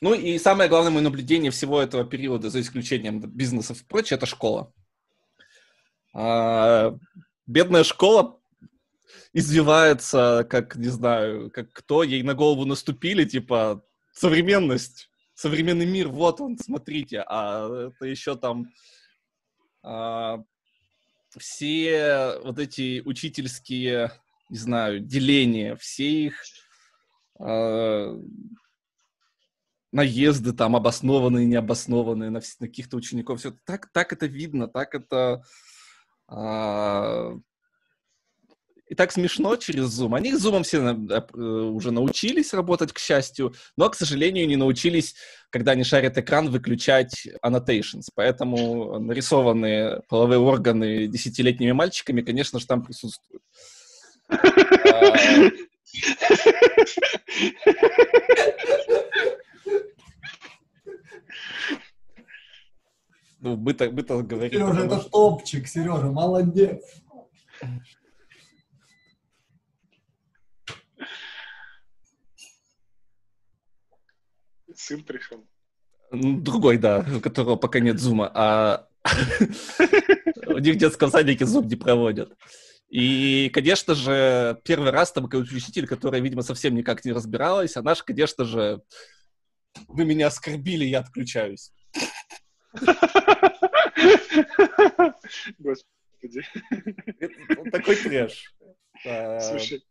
[0.00, 4.24] Ну и самое главное мое наблюдение всего этого периода, за исключением бизнесов и прочее, это
[4.24, 4.72] школа.
[6.14, 6.96] А,
[7.46, 8.40] бедная школа
[9.34, 16.40] извивается, как, не знаю, как кто, ей на голову наступили, типа, современность, современный мир, вот
[16.40, 18.72] он, смотрите, а это еще там
[19.82, 20.42] а,
[21.38, 24.12] все вот эти учительские,
[24.48, 26.42] не знаю, деления, все их
[27.38, 28.18] а,
[29.92, 35.42] наезды там обоснованные, необоснованные на, на каких-то учеников, все так, так это видно, так это
[36.28, 37.34] а,
[38.90, 40.14] и так смешно через Zoom.
[40.16, 45.14] Они с Zoom все э, уже научились работать, к счастью, но, к сожалению, не научились,
[45.50, 48.08] когда они шарят экран, выключать annotations.
[48.16, 53.44] Поэтому нарисованные половые органы десятилетними мальчиками, конечно же, там присутствуют.
[63.40, 64.60] Ну, мы так, мы так говорим.
[64.60, 66.82] Сережа, это топчик, Сережа, молодец.
[74.74, 75.46] Сын пришел.
[76.12, 78.30] Другой, да, у которого пока нет зума.
[78.34, 78.88] А
[80.46, 82.36] у них в детском садике зум не проводят.
[82.88, 87.94] И, конечно же, первый раз там какой-то учитель, которая, видимо, совсем никак не разбиралась, она
[87.94, 88.82] же, конечно же,
[89.88, 91.72] вы меня оскорбили, я отключаюсь.
[95.58, 96.44] Господи.
[97.72, 98.54] Такой трэш.
[99.40, 99.82] Слушай,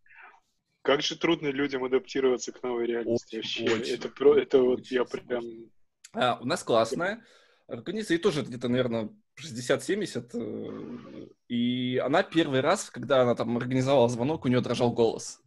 [0.81, 3.81] как же трудно людям адаптироваться к новой реальности очень, вообще.
[3.81, 5.43] Очень, это, про, это вот я прям...
[6.13, 7.23] А, у нас классная
[7.67, 10.29] организация, и тоже где-то, наверное, 60-70.
[10.33, 15.41] Э, и она первый раз, когда она там организовала звонок, у нее дрожал голос.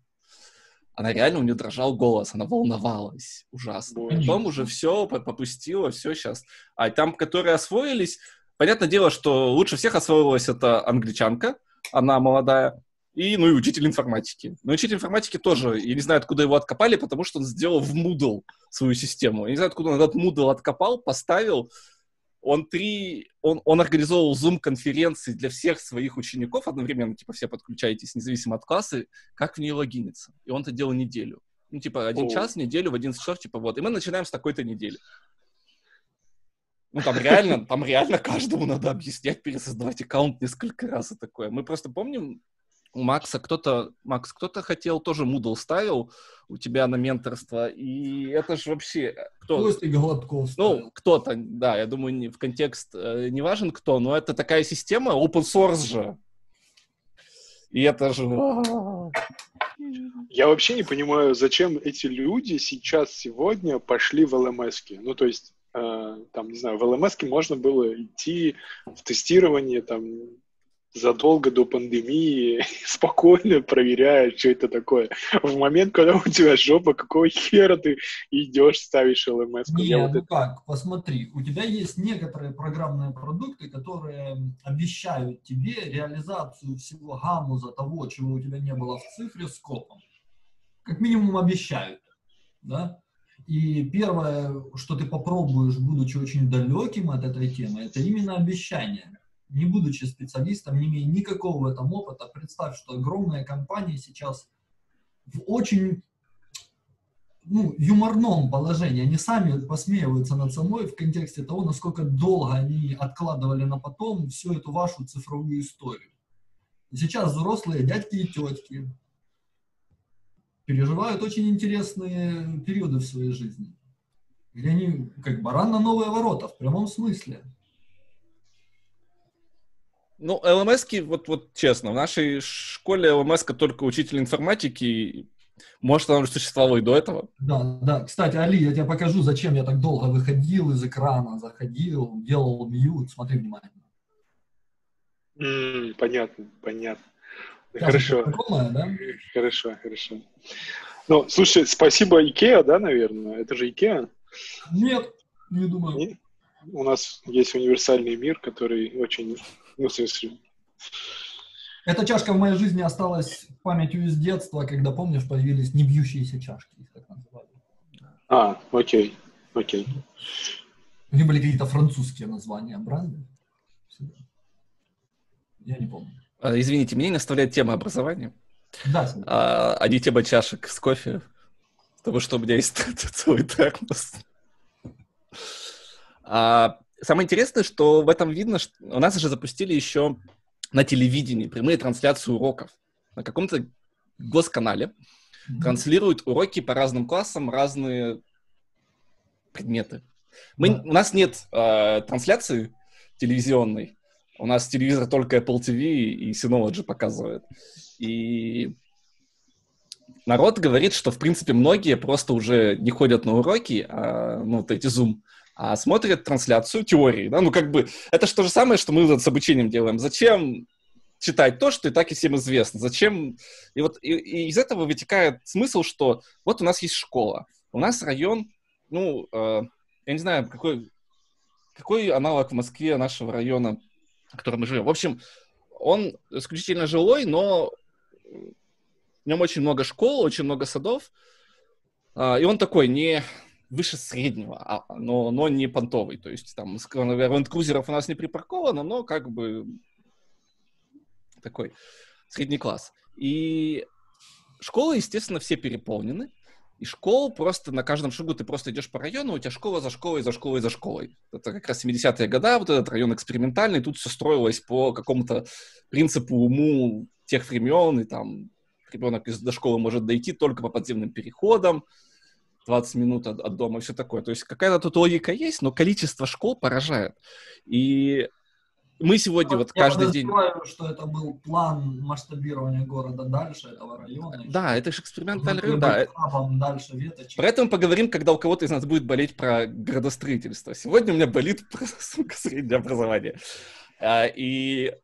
[0.94, 4.00] Она реально, у нее дрожал голос, она волновалась ужасно.
[4.00, 4.20] Боже.
[4.20, 6.44] Потом уже все попустила, все сейчас.
[6.76, 8.18] А там, которые освоились,
[8.56, 11.56] понятное дело, что лучше всех освоилась эта англичанка,
[11.92, 12.82] она молодая,
[13.14, 14.56] и, ну, и учитель информатики.
[14.62, 17.94] Но учитель информатики тоже, я не знаю, откуда его откопали, потому что он сделал в
[17.94, 19.46] Moodle свою систему.
[19.46, 21.70] Я не знаю, откуда он этот Moodle откопал, поставил.
[22.42, 23.30] Он три...
[23.40, 29.04] Он, он организовал Zoom-конференции для всех своих учеников одновременно, типа, все подключаетесь, независимо от класса,
[29.34, 30.32] как в нее логиниться.
[30.44, 31.40] И он это делал неделю.
[31.70, 32.28] Ну, типа, один О.
[32.28, 33.78] час в неделю в 11 часов, типа, вот.
[33.78, 34.98] И мы начинаем с такой-то недели.
[36.92, 41.48] Ну, там реально, там реально каждому надо объяснять, пересоздавать аккаунт несколько раз и такое.
[41.48, 42.42] Мы просто помним,
[42.94, 46.12] у Макса кто-то, Макс, кто-то хотел, тоже Moodle ставил
[46.48, 49.14] у тебя на менторство, и это же вообще...
[49.40, 49.58] Кто?
[49.58, 50.78] Костя Голодков ставил.
[50.78, 54.62] Ну, кто-то, да, я думаю, не, в контекст э, не важен кто, но это такая
[54.62, 56.18] система, open source же.
[57.70, 58.24] И это же...
[60.28, 64.82] Я вообще не понимаю, зачем эти люди сейчас, сегодня пошли в ЛМС.
[64.90, 70.04] Ну, то есть, э, там, не знаю, в ЛМС можно было идти в тестирование, там,
[70.94, 75.08] задолго до пандемии спокойно проверяют, что это такое.
[75.42, 77.96] В момент, когда у тебя жопа, какого хера ты
[78.30, 79.68] идешь, ставишь ЛМС?
[79.70, 80.26] Не, ну это...
[80.26, 88.06] как, посмотри, у тебя есть некоторые программные продукты, которые обещают тебе реализацию всего гаммуза того,
[88.08, 89.98] чего у тебя не было в цифре, скопом.
[90.82, 92.00] Как минимум обещают,
[92.62, 92.98] да?
[93.46, 99.18] И первое, что ты попробуешь, будучи очень далеким от этой темы, это именно обещание
[99.52, 104.48] не будучи специалистом, не имея никакого в этом опыта, представь, что огромные компании сейчас
[105.26, 106.02] в очень
[107.44, 109.02] ну, юморном положении.
[109.02, 114.54] Они сами посмеиваются над собой в контексте того, насколько долго они откладывали на потом всю
[114.54, 116.10] эту вашу цифровую историю.
[116.94, 118.90] Сейчас взрослые дядьки и тетки
[120.66, 123.74] переживают очень интересные периоды в своей жизни,
[124.54, 127.42] где они как баран на новые ворота, в прямом смысле.
[130.24, 135.28] Ну, ЛМС, вот, вот честно, в нашей школе ЛМС только учитель информатики,
[135.80, 137.28] может, она уже существовала и до этого.
[137.40, 138.04] Да, да.
[138.04, 143.10] Кстати, Али, я тебе покажу, зачем я так долго выходил из экрана, заходил, делал мьют.
[143.10, 143.82] Смотри внимательно.
[145.40, 147.04] Mm, понятно, понятно.
[147.72, 148.22] Сейчас хорошо.
[148.22, 148.88] Знакомая, да?
[149.34, 150.20] Хорошо, хорошо.
[151.08, 153.38] Ну, слушай, спасибо Икеа, да, наверное?
[153.40, 154.08] Это же Икеа?
[154.72, 155.12] Нет,
[155.50, 155.96] не думаю.
[155.98, 156.18] Нет?
[156.72, 159.36] У нас есть универсальный мир, который очень
[159.82, 160.38] ну, в смысле...
[161.84, 166.92] Эта чашка в моей жизни осталась памятью из детства, когда, помнишь, появились небьющиеся чашки, их
[166.92, 167.48] так называли.
[168.28, 169.16] А, окей,
[169.52, 169.88] окей.
[171.10, 173.26] У них были какие-то французские названия бренды.
[175.64, 176.12] Я не помню.
[176.40, 178.32] А, извините, меня не наставляет тема образования.
[178.86, 179.12] Да.
[179.26, 181.20] А, а не тема чашек с кофе.
[181.98, 184.14] Потому что у меня есть целый термос.
[186.22, 190.16] А, самое интересное, что в этом видно, что у нас уже запустили еще
[190.72, 192.70] на телевидении прямые трансляции уроков
[193.14, 193.66] на каком-то
[194.18, 194.92] госканале.
[195.60, 198.20] Транслируют уроки по разным классам, разные
[199.52, 200.02] предметы.
[200.56, 200.82] Мы, да.
[200.84, 202.72] У нас нет э, трансляции
[203.18, 203.98] телевизионной.
[204.38, 207.42] У нас телевизор только Apple TV и Synology показывает.
[207.98, 208.76] И
[210.26, 214.70] народ говорит, что, в принципе, многие просто уже не ходят на уроки, а, ну, вот
[214.70, 215.20] эти Zoom,
[215.54, 217.28] а смотрят трансляцию теории.
[217.28, 217.40] Да?
[217.40, 219.98] Ну, как бы, это же то же самое, что мы с обучением делаем.
[219.98, 220.66] Зачем
[221.18, 222.80] читать то, что и так и всем известно?
[222.80, 223.36] Зачем?
[223.74, 227.78] И вот и, и из этого вытекает смысл, что вот у нас есть школа, у
[227.78, 228.50] нас район,
[228.90, 229.62] ну, э,
[230.06, 230.90] я не знаю, какой,
[231.74, 233.78] какой аналог в Москве нашего района,
[234.28, 234.84] в котором мы живем.
[234.84, 235.20] В общем,
[235.78, 237.70] он исключительно жилой, но
[238.24, 241.12] в нем очень много школ, очень много садов,
[242.16, 243.22] э, и он такой не
[243.72, 246.18] выше среднего, а, но, но не понтовый.
[246.18, 249.66] То есть там ленд-крузеров у нас не припарковано, но как бы
[251.42, 251.72] такой
[252.28, 252.92] средний класс.
[253.16, 253.86] И
[254.60, 256.30] школы, естественно, все переполнены.
[256.80, 259.88] И школ просто на каждом шагу ты просто идешь по району, у тебя школа за
[259.88, 261.16] школой, за школой, за школой.
[261.32, 265.46] Это как раз 70-е годы, вот этот район экспериментальный, тут все строилось по какому-то
[265.88, 268.50] принципу уму тех времен, и там
[268.92, 271.84] ребенок из до школы может дойти только по подземным переходам,
[272.66, 274.22] 20 минут от, от дома и все такое.
[274.22, 277.14] То есть какая-то тут логика есть, но количество школ поражает.
[277.64, 278.28] И
[279.02, 280.28] мы сегодня вот Я каждый день...
[280.64, 284.44] что это был план масштабирования города дальше этого района.
[284.46, 286.06] Да, это же экспериментальный район, да.
[286.52, 287.36] дальше веточек.
[287.36, 290.74] Про это мы поговорим, когда у кого-то из нас будет болеть про градостроительство.
[290.74, 293.38] Сегодня у меня болит про, сука, среднее образование.
[293.98, 294.94] А, и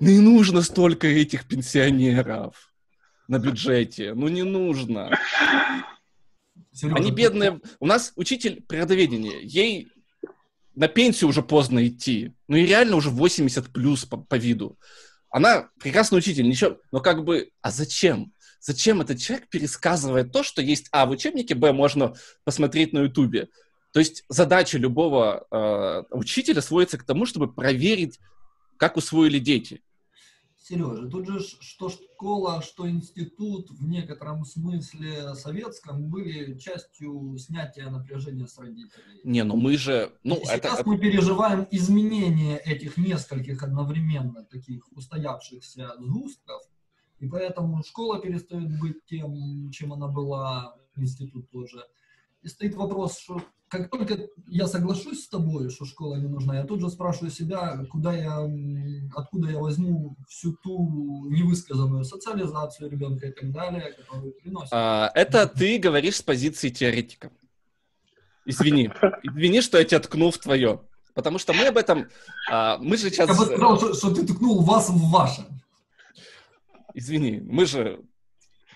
[0.00, 2.72] не нужно столько этих пенсионеров
[3.28, 4.14] на бюджете.
[4.14, 5.16] Ну, не нужно.
[6.78, 7.60] Сережа, Они бедные.
[7.80, 9.40] У нас учитель природоведения.
[9.40, 9.88] Ей
[10.76, 12.32] на пенсию уже поздно идти.
[12.46, 14.78] Ну и реально уже 80 плюс по, по виду.
[15.28, 16.78] Она прекрасный учитель, ничего.
[16.92, 18.32] Но как бы, а зачем?
[18.60, 22.14] Зачем этот человек пересказывает то, что есть А в учебнике, Б можно
[22.44, 23.48] посмотреть на Ютубе?
[23.92, 28.20] То есть задача любого э, учителя сводится к тому, чтобы проверить,
[28.76, 29.82] как усвоили дети.
[30.68, 38.46] Сережа, тут же что школа, что институт в некотором смысле советском были частью снятия напряжения
[38.46, 39.20] с родителей.
[39.24, 40.12] Не, ну мы же...
[40.24, 40.88] Ну, И это, сейчас это...
[40.88, 46.60] мы переживаем изменение этих нескольких одновременно таких устоявшихся сгустков,
[47.18, 51.82] и поэтому школа перестает быть тем, чем она была, институт тоже.
[52.42, 56.64] И стоит вопрос, что как только я соглашусь с тобой, что школа не нужна, я
[56.64, 58.48] тут же спрашиваю себя, куда я,
[59.14, 64.70] откуда я возьму всю ту невысказанную социализацию ребенка и так далее, которую приносит.
[64.72, 67.30] А, это ты говоришь с позиции теоретика.
[68.46, 68.90] Извини.
[69.22, 70.80] Извини, что я тебя ткнул в твое.
[71.14, 72.08] Потому что мы об этом...
[72.50, 73.28] А, мы же сейчас...
[73.28, 75.44] Я бы сказал, что, что ты ткнул вас в ваше.
[76.94, 78.02] Извини, мы же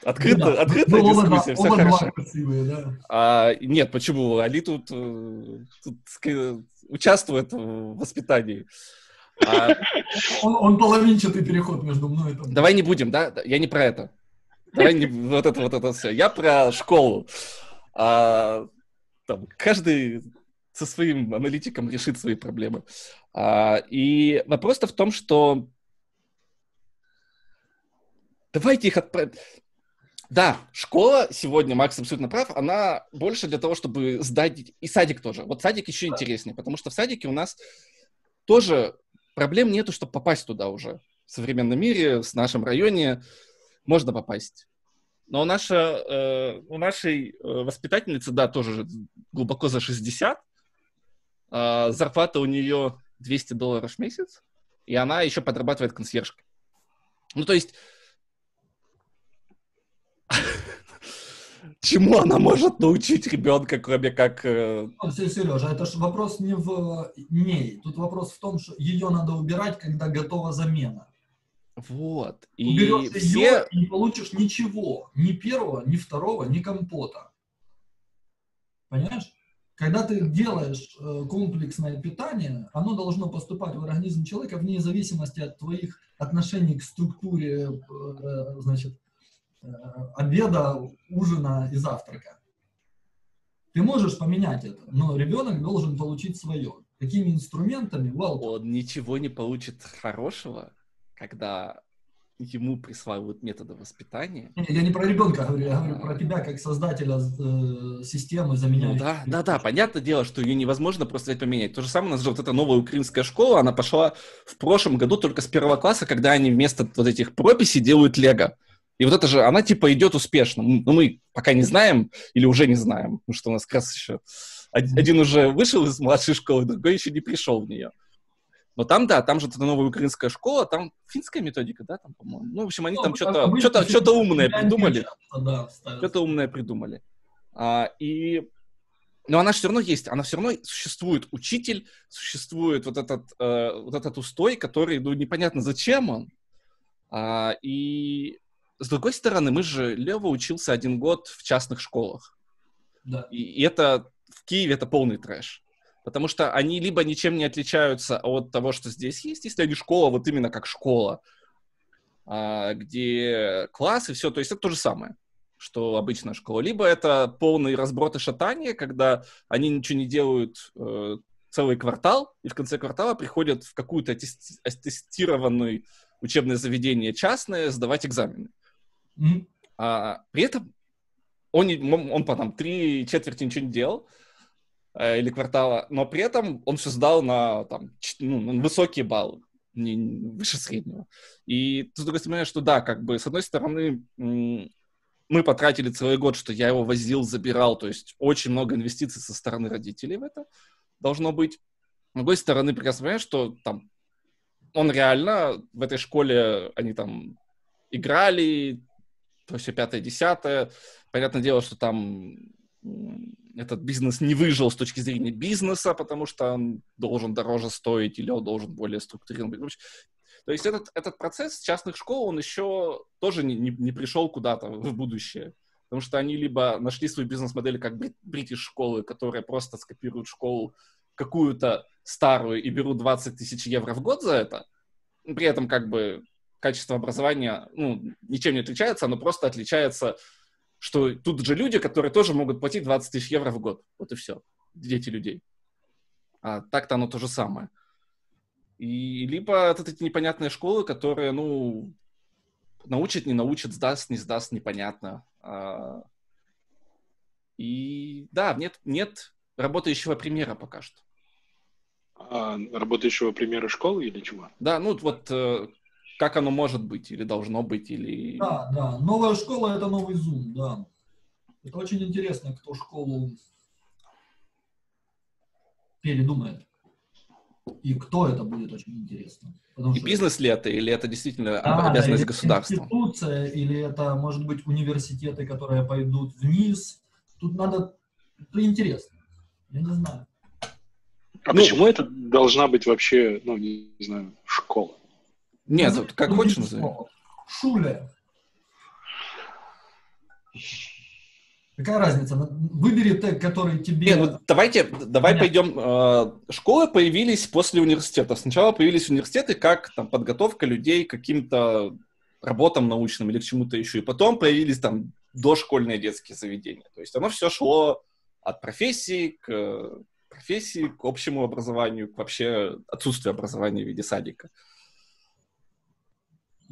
[0.05, 2.11] Открыто, да, открытая ну, дискуссия, оба, все оба хорошо.
[2.13, 2.99] Красивые, да.
[3.09, 4.39] а, нет, почему?
[4.39, 8.67] Али тут, э, тут участвует в воспитании.
[9.47, 9.71] А...
[10.43, 12.53] Он, он половинчатый переход между мной и тобой.
[12.53, 13.33] Давай не будем, да?
[13.45, 14.11] Я не про это.
[14.73, 16.11] Давай не вот это вот это все.
[16.11, 17.27] Я про школу.
[17.95, 18.67] А,
[19.27, 20.23] там, каждый
[20.73, 22.83] со своим аналитиком решит свои проблемы.
[23.35, 25.69] А, и вопрос-то в том, что
[28.53, 29.39] давайте их отправить.
[30.33, 34.73] Да, школа сегодня, Макс абсолютно прав, она больше для того, чтобы сдать...
[34.81, 35.43] И садик тоже.
[35.43, 37.59] Вот садик еще интереснее, потому что в садике у нас
[38.47, 38.97] тоже
[39.35, 41.03] проблем нету, чтобы попасть туда уже.
[41.27, 43.23] В современном мире, в нашем районе
[43.85, 44.69] можно попасть.
[45.27, 48.87] Но наша, э, у нашей э, воспитательницы, да, тоже
[49.33, 50.41] глубоко за 60.
[51.51, 54.43] Э, зарплата у нее 200 долларов в месяц,
[54.87, 56.47] и она еще подрабатывает консьержкой.
[57.35, 57.75] Ну, то есть
[61.81, 64.45] Чему она может научить ребенка, кроме как...
[64.45, 64.89] Э...
[65.11, 67.81] Сережа, это же вопрос не в ней.
[67.83, 71.09] Тут вопрос в том, что ее надо убирать, когда готова замена.
[71.77, 72.49] Вот.
[72.57, 73.41] И Уберешь все...
[73.41, 75.11] ее и не получишь ничего.
[75.15, 77.33] Ни первого, ни второго, ни компота.
[78.89, 79.33] Понимаешь?
[79.75, 85.59] Когда ты делаешь э, комплексное питание, оно должно поступать в организм человека вне зависимости от
[85.59, 89.01] твоих отношений к структуре, э, значит,
[90.17, 92.39] обеда, ужина и завтрака.
[93.73, 96.75] Ты можешь поменять это, но ребенок должен получить свое.
[96.99, 98.11] Какими инструментами?
[98.11, 100.73] Well, Он ничего не получит хорошего,
[101.15, 101.81] когда
[102.39, 104.53] ему присваивают методы воспитания.
[104.57, 108.99] Я не про ребенка говорю, я говорю про тебя как создателя э, системы, заменяющей.
[108.99, 111.75] Ну, да, да, да, понятное дело, что ее невозможно просто взять поменять.
[111.75, 114.15] То же самое у нас же вот эта новая украинская школа, она пошла
[114.45, 118.57] в прошлом году только с первого класса, когда они вместо вот этих прописей делают лего.
[119.03, 120.63] И вот это же, она типа идет успешно.
[120.63, 123.93] Но мы пока не знаем или уже не знаем, потому что у нас как раз
[123.93, 124.21] еще
[124.71, 127.91] один уже вышел из младшей школы, другой еще не пришел в нее.
[128.77, 132.55] Но там, да, там же это новая украинская школа, там финская методика, да, там, по-моему.
[132.55, 135.05] Ну, в общем, они ну, там что-то, что-то, что-то умное придумали.
[135.37, 135.69] Да,
[135.99, 137.03] что-то умное придумали.
[137.55, 138.49] А, и
[139.27, 143.97] но она все равно есть, она все равно существует учитель, существует вот этот, э, вот
[143.97, 146.31] этот устой, который, ну, непонятно зачем он.
[147.11, 148.39] А, и
[148.79, 152.37] с другой стороны, мы же, Лева учился один год в частных школах.
[153.05, 153.29] Да.
[153.31, 155.63] И, это в Киеве это полный трэш.
[156.05, 160.11] Потому что они либо ничем не отличаются от того, что здесь есть, если они школа,
[160.11, 161.21] вот именно как школа,
[162.27, 165.17] а, где класс и все, то есть это то же самое,
[165.57, 166.61] что обычная школа.
[166.61, 171.19] Либо это полный разброд и шатание, когда они ничего не делают э,
[171.51, 175.83] целый квартал, и в конце квартала приходят в какую-то аттестированное
[176.21, 178.49] учебное заведение частное сдавать экзамены.
[179.79, 180.73] А, при этом
[181.51, 181.69] он,
[182.11, 184.09] он, по там три четверти ничего не делал,
[184.95, 187.91] э, или квартала, но при этом он все сдал на там,
[188.21, 189.43] ну, высокие баллы,
[189.75, 191.07] не, выше среднего.
[191.47, 196.37] И ты только понимаешь, что да, как бы, с одной стороны, мы потратили целый год,
[196.37, 200.45] что я его возил, забирал, то есть очень много инвестиций со стороны родителей в это
[201.01, 201.55] должно быть.
[201.55, 203.91] С другой стороны, прекрасно понимаешь, что там
[204.75, 207.39] он реально в этой школе, они там
[207.91, 208.83] играли,
[209.47, 210.71] то все пятое, десятое.
[211.11, 212.37] Понятное дело, что там
[213.57, 218.31] этот бизнес не выжил с точки зрения бизнеса, потому что он должен дороже стоить или
[218.31, 219.79] он должен более структурирован быть.
[220.45, 224.69] То есть этот, этот процесс частных школ, он еще тоже не, не, не пришел куда-то
[224.69, 225.55] в будущее.
[225.89, 230.75] Потому что они либо нашли свою бизнес-модель как бритиш школы, которая просто скопирует школу
[231.15, 234.67] какую-то старую и берут 20 тысяч евро в год за это,
[235.25, 236.25] при этом как бы
[236.63, 240.17] качество образования ну, ничем не отличается, оно просто отличается
[240.83, 243.85] что тут же люди, которые тоже могут платить 20 тысяч евро в год.
[244.01, 244.43] Вот и все.
[244.75, 245.41] Дети людей.
[246.41, 247.69] А так-то оно то же самое.
[248.79, 251.95] И либо это эти непонятные школы, которые, ну,
[252.85, 255.25] научат, не научат, сдаст, не сдаст, непонятно.
[255.41, 256.03] А...
[257.59, 261.01] И да, нет, нет работающего примера пока что.
[262.17, 264.51] А, работающего примера школы или чего?
[264.59, 265.69] Да, ну вот э,
[266.23, 268.39] как оно может быть или должно быть, или...
[268.39, 268.99] Да, да.
[269.01, 270.87] Новая школа— это новый Zoom, да.
[271.65, 273.33] Это очень интересно, кто школу
[276.01, 276.65] передумает.
[277.83, 279.53] И кто это будет очень интересно.
[279.75, 280.07] Потому и что...
[280.07, 282.75] бизнес ли это, или это действительно да, обязанность государства?
[282.75, 287.03] Институция, или это, может быть, университеты, которые пойдут вниз.
[287.41, 287.97] Тут надо...
[288.39, 289.19] Это интересно.
[289.71, 290.29] Я не знаю.
[290.61, 295.02] А ну, почему это должна быть вообще, ну, не знаю, школа?
[295.73, 296.85] Нет, вот как хочешь назови.
[297.49, 298.09] Шуле.
[301.77, 302.37] Какая разница?
[302.37, 304.09] Выбери тег, который тебе...
[304.09, 305.39] Нет, ну давайте, давай Понятно.
[305.39, 305.79] пойдем.
[305.79, 308.37] Э, школы появились после университета.
[308.37, 311.97] Сначала появились университеты как там подготовка людей к каким-то
[312.43, 313.99] работам научным или к чему-то еще.
[313.99, 316.87] И потом появились там дошкольные детские заведения.
[316.95, 318.03] То есть оно все шло
[318.43, 324.51] от профессии к профессии, к общему образованию, к вообще отсутствию образования в виде садика.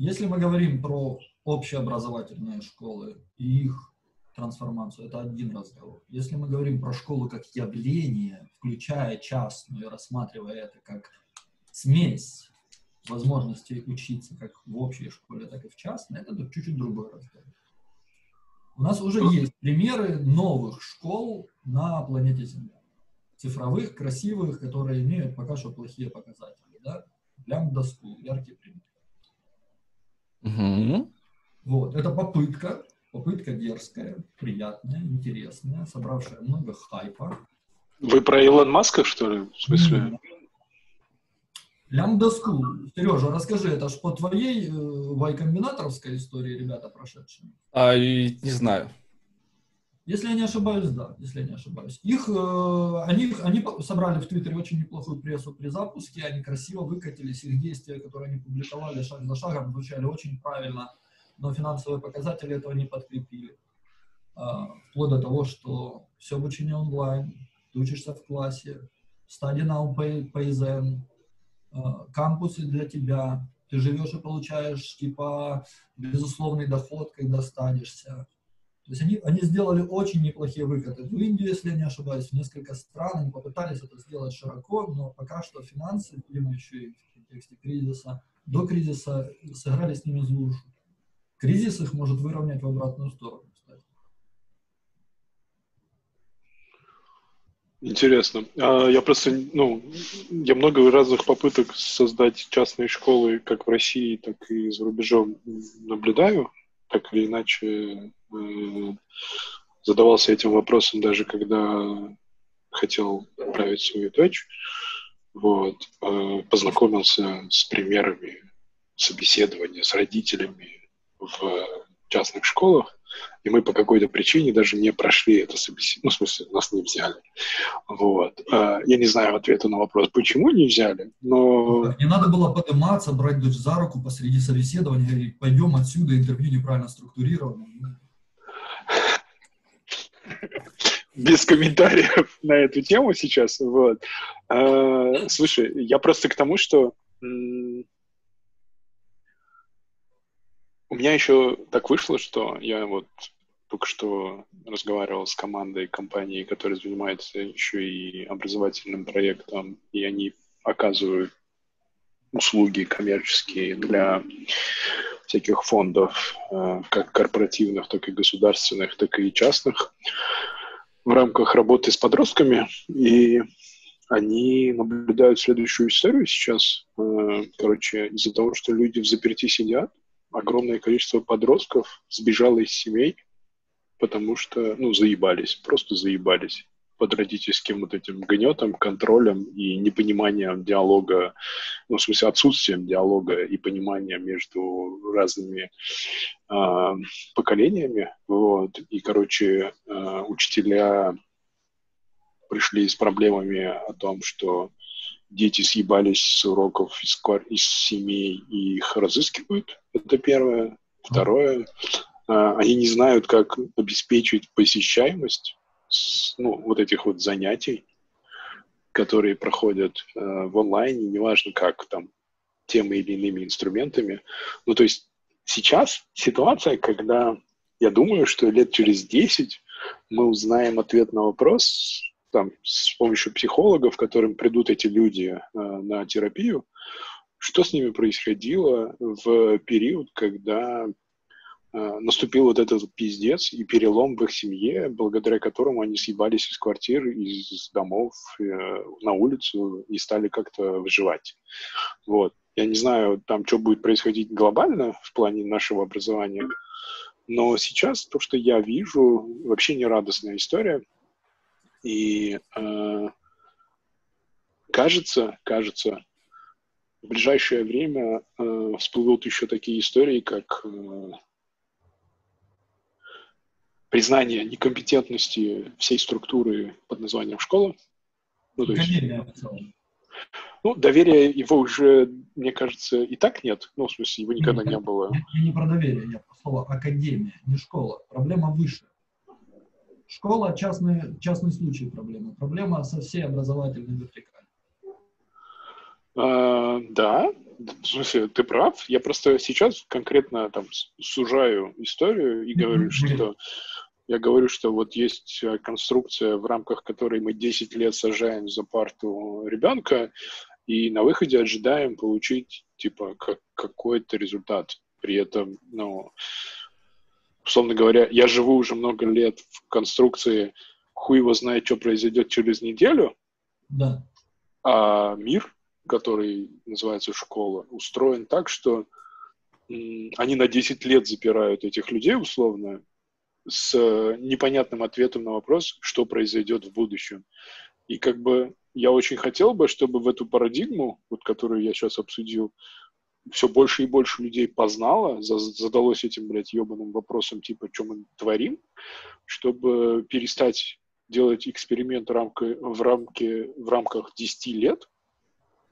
[0.00, 3.92] Если мы говорим про общеобразовательные школы и их
[4.34, 6.02] трансформацию, это один разговор.
[6.08, 11.10] Если мы говорим про школу как явление, включая частную, рассматривая это как
[11.70, 12.50] смесь
[13.10, 17.54] возможностей учиться как в общей школе, так и в частной, это чуть-чуть другой разговор.
[18.78, 22.80] У нас уже есть примеры новых школ на планете Земля.
[23.36, 26.78] Цифровых, красивых, которые имеют пока что плохие показатели.
[26.82, 27.04] Да?
[27.44, 28.80] Лямбда School, яркий пример.
[30.42, 31.12] Угу.
[31.64, 32.82] Вот, это попытка,
[33.12, 37.38] попытка дерзкая, приятная, интересная, собравшая много хайпа.
[38.00, 39.40] Вы про Илон Маска, что ли?
[39.54, 40.18] В смысле?
[41.90, 42.90] Лямбда School.
[42.94, 47.52] Сережа, расскажи, это ж по твоей э, вайкомбинаторовской истории ребята прошедшие?
[47.72, 48.90] А, не знаю.
[50.06, 52.00] Если я не ошибаюсь, да, если я не ошибаюсь.
[52.02, 57.44] Их, э, они, они собрали в Твиттере очень неплохую прессу при запуске, они красиво выкатились,
[57.44, 60.92] их действия, которые они публиковали шаг за шагом, звучали очень правильно,
[61.36, 63.58] но финансовые показатели этого не подкрепили.
[64.36, 64.40] Э,
[64.90, 67.34] вплоть до того, что все обучение онлайн,
[67.72, 68.88] ты учишься в классе,
[69.28, 70.30] study now, pay,
[71.72, 75.64] э, кампусы для тебя, ты живешь и получаешь, типа,
[75.96, 78.26] безусловный доход, когда станешься.
[78.84, 81.04] То есть они, они сделали очень неплохие выходы.
[81.04, 85.10] В Индию, если я не ошибаюсь, в несколько стран они попытались это сделать широко, но
[85.10, 90.54] пока что финансы, видимо, еще и в контексте кризиса, до кризиса сыграли с ними злую.
[91.36, 93.50] Кризис их может выровнять в обратную сторону.
[97.82, 98.44] Интересно.
[98.58, 99.82] А, я просто, ну,
[100.28, 105.36] я много разных попыток создать частные школы как в России, так и за рубежом
[105.80, 106.50] наблюдаю,
[106.90, 108.92] так или иначе э,
[109.82, 112.16] задавался этим вопросом даже когда
[112.70, 114.46] хотел отправить свою дочь.
[115.34, 115.76] Вот.
[116.02, 118.42] Э, познакомился с примерами
[118.96, 121.66] собеседования с родителями в
[122.08, 122.99] частных школах
[123.44, 126.02] и мы по какой-то причине даже не прошли это собеседование.
[126.04, 127.14] Ну, в смысле, нас не взяли.
[127.88, 128.40] Вот.
[128.50, 131.94] А, я не знаю ответа на вопрос, почему не взяли, но...
[131.98, 136.52] Не надо было подниматься, брать дочь за руку посреди собеседования и говорить, пойдем отсюда, интервью
[136.52, 137.66] неправильно структурировано.
[141.14, 143.60] Без комментариев на эту тему сейчас.
[143.60, 144.02] Вот.
[144.48, 146.94] А, слушай, я просто к тому, что
[150.90, 153.06] у меня еще так вышло, что я вот
[153.68, 161.32] только что разговаривал с командой компании, которая занимается еще и образовательным проектом, и они оказывают
[162.32, 164.22] услуги коммерческие для
[165.26, 169.94] всяких фондов, э, как корпоративных, так и государственных, так и частных,
[171.04, 172.68] в рамках работы с подростками.
[172.88, 173.40] И
[174.08, 176.86] они наблюдают следующую историю сейчас.
[176.98, 179.92] Э, короче, из-за того, что люди в заперти сидят,
[180.32, 183.16] огромное количество подростков сбежало из семей,
[183.98, 186.66] потому что, ну, заебались, просто заебались
[187.00, 191.32] под родительским вот этим гнетом, контролем и непониманием диалога,
[191.88, 195.70] ну, в смысле, отсутствием диалога и понимания между разными
[196.50, 196.94] э,
[197.34, 201.16] поколениями, вот, и, короче, э, учителя
[202.50, 204.70] пришли с проблемами о том, что
[205.30, 209.80] дети съебались с уроков из, из семей и их разыскивают.
[209.92, 210.76] Это первое.
[211.02, 211.66] Второе,
[212.26, 215.56] а, они не знают, как обеспечить посещаемость
[216.38, 217.84] ну, вот этих вот занятий,
[218.92, 222.10] которые проходят э, в онлайне, неважно как, там,
[222.66, 224.20] теми или иными инструментами.
[224.66, 225.08] Ну, то есть
[225.44, 227.36] сейчас ситуация, когда
[227.80, 229.60] я думаю, что лет через 10
[230.10, 236.06] мы узнаем ответ на вопрос, там, с помощью психологов, которым придут эти люди э, на
[236.06, 236.64] терапию,
[237.38, 244.24] что с ними происходило в период, когда э, наступил вот этот пиздец и перелом в
[244.24, 248.44] их семье, благодаря которому они съебались из квартир, из домов э,
[249.02, 251.36] на улицу и стали как-то выживать.
[252.06, 252.34] Вот.
[252.56, 256.48] Я не знаю, там, что будет происходить глобально в плане нашего образования,
[257.26, 260.82] но сейчас то, что я вижу, вообще не радостная история–
[261.82, 263.08] и э,
[264.72, 266.04] кажется, кажется,
[267.02, 271.10] в ближайшее время э, всплывут еще такие истории, как э,
[273.88, 277.74] признание некомпетентности всей структуры под названием школа.
[278.56, 279.02] Ну, то есть,
[280.62, 283.72] ну, доверия его уже, мне кажется, и так нет.
[283.76, 285.10] Ну, в смысле, его никогда не, не было.
[285.34, 288.02] Не, не про доверие, нет, про слово академия, не школа.
[288.10, 288.84] Проблема выше.
[290.10, 292.34] Школа– частный, частный случай проблемы.
[292.34, 294.48] Проблема со всей образовательной вертикалью.
[296.16, 298.84] А, да, в смысле, ты прав.
[298.88, 300.66] Я просто сейчас конкретно там
[301.00, 303.36] сужаю историю и говорю, что
[304.08, 309.46] я говорю, что вот есть конструкция, в рамках которой мы 10 лет сажаем за парту
[309.46, 310.10] ребенка,
[310.66, 314.72] и на выходе ожидаем получить, типа, как, какой-то результат.
[315.00, 316.10] При этом, ну,
[317.50, 320.54] условно говоря, я живу уже много лет в конструкции,
[320.92, 323.16] хуй его знает, что произойдет через неделю,
[323.68, 324.06] да.
[324.62, 325.52] а мир,
[325.88, 328.86] который называется школа, устроен так, что
[329.68, 332.84] они на 10 лет запирают этих людей условно
[333.48, 333.74] с
[334.18, 337.24] непонятным ответом на вопрос, что произойдет в будущем.
[337.88, 341.98] И как бы я очень хотел бы, чтобы в эту парадигму, вот которую я сейчас
[341.98, 342.52] обсудил,
[343.30, 348.58] все больше и больше людей познало, задалось этим, блядь, ебаным вопросом, типа, что мы творим,
[349.26, 354.88] чтобы перестать делать эксперимент в, рамке, в, рамке, в рамках 10 лет,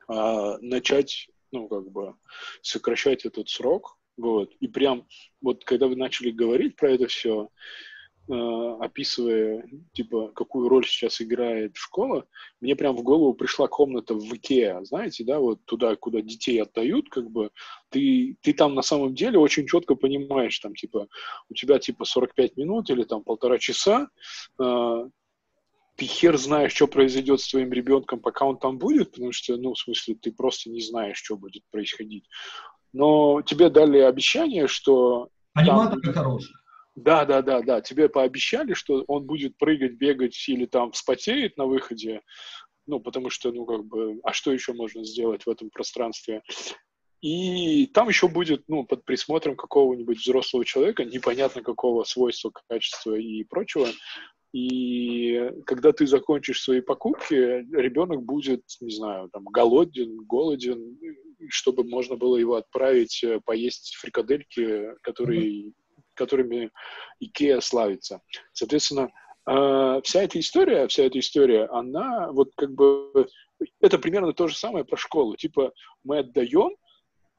[0.09, 2.15] а начать, ну, как бы,
[2.61, 5.07] сокращать этот срок, вот, и прям,
[5.41, 7.51] вот, когда вы начали говорить про это все,
[8.29, 12.27] описывая, типа, какую роль сейчас играет школа,
[12.61, 17.09] мне прям в голову пришла комната в Икеа, знаете, да, вот туда, куда детей отдают,
[17.09, 17.51] как бы,
[17.89, 21.09] ты, ты там на самом деле очень четко понимаешь, там, типа,
[21.49, 24.09] у тебя, типа, 45 минут или там полтора часа,
[24.61, 25.09] э,
[25.97, 29.75] ты хер знаешь, что произойдет с твоим ребенком, пока он там будет, потому что, ну,
[29.75, 32.25] в смысле, ты просто не знаешь, что будет происходить.
[32.93, 35.29] Но тебе дали обещание, что...
[35.55, 36.13] Аниматор там...
[36.13, 36.55] хороший.
[37.03, 37.81] Да, да, да, да.
[37.81, 42.23] Тебе пообещали, что он будет прыгать, бегать или там вспотеет на выходе.
[42.87, 46.43] Ну, потому что, ну, как бы, а что еще можно сделать в этом пространстве?
[47.21, 53.45] И там еще будет, ну, под присмотром какого-нибудь взрослого человека, непонятно какого свойства, качества и
[53.45, 53.89] прочего.
[54.53, 60.99] И когда ты закончишь свои покупки, ребенок будет, не знаю, там, голоден, голоден,
[61.49, 65.73] чтобы можно было его отправить э, поесть фрикадельки, которые
[66.19, 66.71] которыми
[67.21, 68.21] Икеа славится.
[68.53, 69.11] Соответственно,
[69.47, 73.29] э, вся эта история, вся эта история, она вот как бы
[73.81, 75.37] это примерно то же самое про школу.
[75.37, 75.73] Типа
[76.05, 76.77] мы отдаем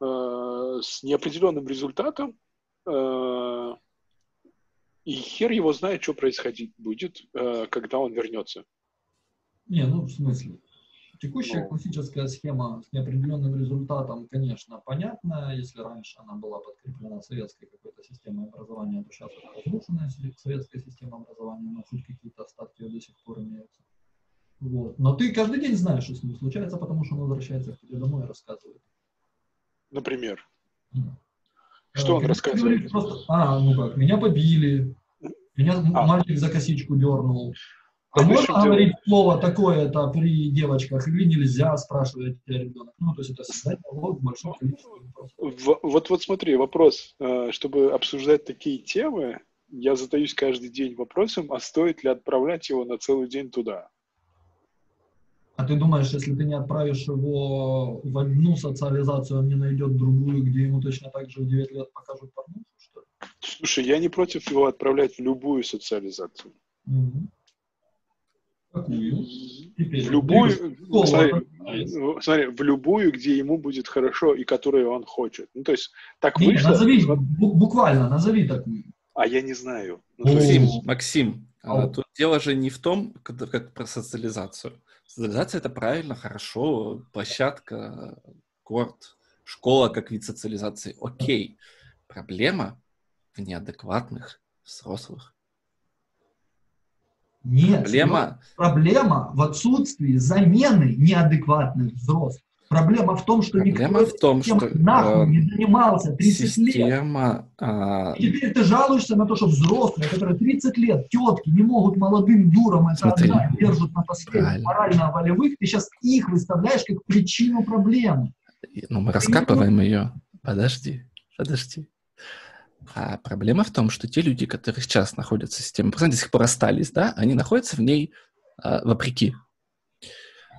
[0.00, 2.38] э, с неопределенным результатом,
[2.86, 3.74] э,
[5.04, 8.64] и хер его знает, что происходить будет, когда он вернется.
[9.66, 10.58] Не, ну в смысле.
[11.20, 15.54] Текущая классическая схема с неопределенным результатом, конечно, понятна.
[15.54, 21.18] Если раньше она была подкреплена советской какой-то системой образования, то сейчас это разрушенная советская система
[21.18, 23.82] образования, но хоть какие-то остатки до сих пор имеются.
[24.60, 24.98] Вот.
[24.98, 27.98] Но ты каждый день знаешь, что с ним случается, потому что он возвращается к тебе
[27.98, 28.80] домой и рассказывает.
[29.90, 30.42] Например?
[30.92, 31.18] Да.
[31.92, 32.90] Что он рассказывает?
[32.90, 34.94] Просто, а, ну как, меня побили,
[35.54, 36.06] меня а.
[36.06, 37.54] мальчик за косичку дернул,
[38.12, 42.94] а можно говорить слово такое-то при девочках или нельзя, спрашивает ребенок?
[42.98, 44.98] Ну, то есть это создать диалог большого количества
[45.82, 47.14] Вот, вот смотри, вопрос.
[47.20, 52.84] Э, чтобы обсуждать такие темы, я задаюсь каждый день вопросом, а стоит ли отправлять его
[52.84, 53.88] на целый день туда?
[55.54, 60.42] А ты думаешь, если ты не отправишь его в одну социализацию, он не найдет другую,
[60.42, 63.06] где ему точно так же в 9 лет покажут порнуху, что ли?
[63.40, 66.54] Слушай, я не против его отправлять в любую социализацию.
[66.86, 67.28] Угу.
[68.72, 69.26] Какую?
[69.76, 70.50] в любую,
[71.06, 71.32] смотри,
[72.20, 75.48] смотри, в любую, где ему будет хорошо и которую он хочет.
[75.54, 76.70] Ну, то есть, так не, вышло...
[76.70, 78.84] Назови, буквально, назови такую.
[79.14, 80.02] А я не знаю.
[80.18, 80.86] Ну, Максим, есть...
[80.86, 84.74] Максим, а, тут дело же не в том, как, как про социализацию.
[85.06, 88.22] Социализация— это правильно, хорошо, площадка,
[88.62, 90.96] корт, школа как вид социализации.
[91.00, 91.58] Окей.
[92.06, 92.80] Проблема
[93.32, 95.34] в неадекватных взрослых
[97.44, 97.82] нет.
[97.82, 98.38] Проблема?
[98.56, 102.42] Проблема в отсутствии замены неадекватных взрослых.
[102.70, 107.48] Проблема в том, что Проблема никто в том, что нахуй э, не занимался 30 система,
[107.58, 107.68] лет.
[107.68, 111.96] Э, и теперь ты жалуешься на то, что взрослые, которые 30 лет, тетки, не могут
[111.96, 117.64] молодым дурам это смотри, отдать, держат на тоске морально-волевых, ты сейчас их выставляешь как причину
[117.64, 118.32] проблемы.
[118.88, 120.12] Ну, мы раскапываем ее.
[120.40, 121.02] Подожди,
[121.36, 121.88] подожди.
[122.94, 126.42] А проблема в том, что те люди, которые сейчас находятся в системе, до сих пор
[126.42, 128.12] остались, да, они находятся в ней
[128.62, 129.34] а, вопреки.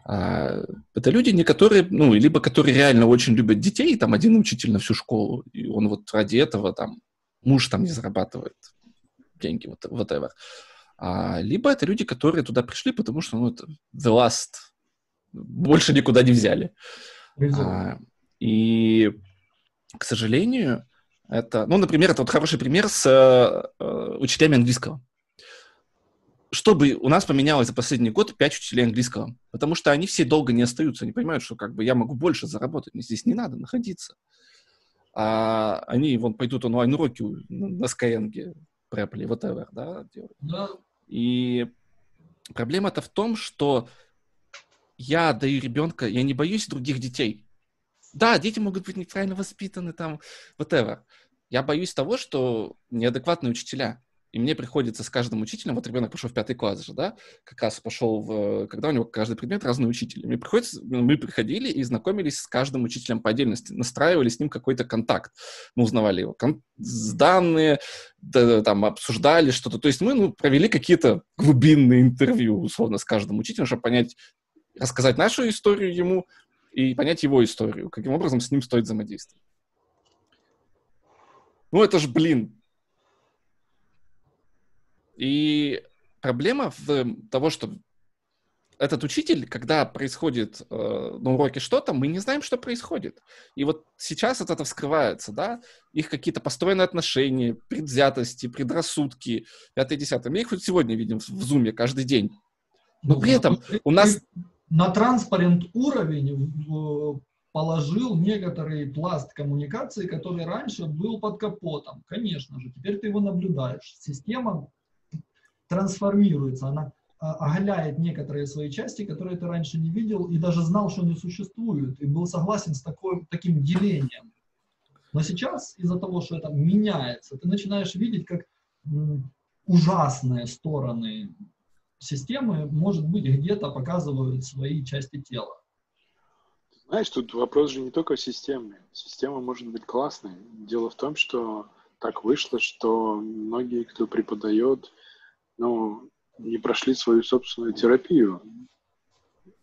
[0.05, 4.71] А, это люди, не которые, ну, либо которые реально очень любят детей, там один учитель
[4.71, 6.99] на всю школу, и он вот ради этого там,
[7.41, 8.55] муж там не зарабатывает
[9.35, 10.29] деньги, вот whatever.
[10.97, 14.53] А, либо это люди, которые туда пришли, потому что, ну, это the last,
[15.33, 16.73] больше никуда не взяли.
[17.57, 17.97] А,
[18.39, 19.11] и,
[19.97, 20.87] к сожалению,
[21.31, 25.01] это, ну, например, это вот хороший пример с э, э учителями английского.
[26.51, 30.51] Чтобы у нас поменялось за последний год 5 учителей английского, потому что они все долго
[30.51, 33.55] не остаются, они понимают, что как бы я могу больше заработать, мне здесь не надо
[33.55, 34.15] находиться.
[35.13, 38.53] А они вон пойдут онлайн-уроки на Skyeng,
[38.93, 40.35] Preply, whatever, да, делают.
[40.41, 40.69] Да.
[41.07, 41.65] И
[42.53, 43.87] проблема-то в том, что
[44.97, 47.47] я даю ребенка, я не боюсь других детей.
[48.13, 50.19] Да, дети могут быть неправильно воспитаны, там,
[50.57, 50.99] whatever.
[51.51, 54.01] Я боюсь того, что неадекватные учителя.
[54.31, 57.61] И мне приходится с каждым учителем, вот ребенок пошел в пятый класс же, да, как
[57.61, 60.25] раз пошел в, когда у него каждый предмет разный учитель.
[60.25, 64.85] Мне приходится, мы приходили и знакомились с каждым учителем по отдельности, настраивали с ним какой-то
[64.85, 65.33] контакт.
[65.75, 67.81] Мы узнавали его кон- данные,
[68.21, 69.79] да, там, обсуждали что-то.
[69.79, 74.15] То есть мы, ну, провели какие-то глубинные интервью, условно, с каждым учителем, чтобы понять,
[74.79, 76.25] рассказать нашу историю ему
[76.71, 79.43] и понять его историю, каким образом с ним стоит взаимодействовать.
[81.71, 82.61] Ну, это ж, блин.
[85.15, 85.83] И
[86.21, 87.73] проблема в того, что
[88.81, 93.21] этот учитель, когда происходит э, на уроке что-то, мы не знаем, что происходит.
[93.55, 95.61] И вот сейчас вот это вскрывается, да,
[95.93, 100.31] их какие-то построенные отношения, предвзятости, предрассудки, пятое, десятое.
[100.31, 102.31] Мы их вот сегодня видим в, в Зуме каждый день.
[103.03, 104.19] Но при этом у нас...
[104.69, 112.03] На транспарент уровень положил некоторый пласт коммуникации, который раньше был под капотом.
[112.07, 113.95] Конечно же, теперь ты его наблюдаешь.
[113.99, 114.67] Система
[115.67, 120.89] трансформируется, она а, оголяет некоторые свои части, которые ты раньше не видел и даже знал,
[120.89, 124.31] что они существуют, и был согласен с такой, таким делением.
[125.13, 128.45] Но сейчас из-за того, что это меняется, ты начинаешь видеть, как
[129.65, 131.35] ужасные стороны
[131.99, 135.60] системы, может быть, где-то показывают свои части тела.
[136.91, 138.77] Знаешь, тут вопрос же не только в системе.
[138.91, 140.33] Система может быть классной.
[140.67, 141.67] Дело в том, что
[141.99, 144.91] так вышло, что многие, кто преподает,
[145.57, 148.41] ну, не прошли свою собственную терапию.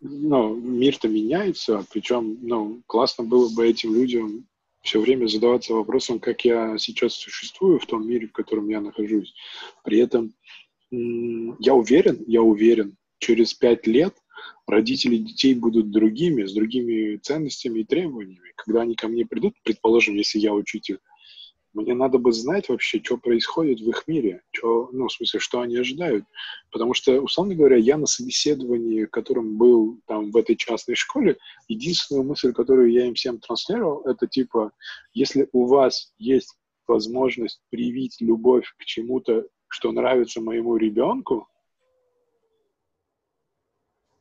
[0.01, 4.49] Ну, мир-то меняется, причем, ну, классно было бы этим людям
[4.81, 9.35] все время задаваться вопросом, как я сейчас существую в том мире, в котором я нахожусь.
[9.85, 10.33] При этом
[10.91, 14.15] я уверен, я уверен, через пять лет
[14.67, 18.53] родители детей будут другими, с другими ценностями и требованиями.
[18.57, 20.99] Когда они ко мне придут, предположим, если я учитель,
[21.75, 25.61] мне надо бы знать вообще, что происходит в их мире, что, ну, в смысле, что
[25.61, 26.25] они ожидают.
[26.71, 31.37] Потому что, условно говоря, я на собеседовании, которым был там в этой частной школе,
[31.69, 34.73] единственную мысль, которую я им всем транслировал, это типа,
[35.13, 36.57] если у вас есть
[36.87, 41.47] возможность привить любовь к чему-то, что нравится моему ребенку,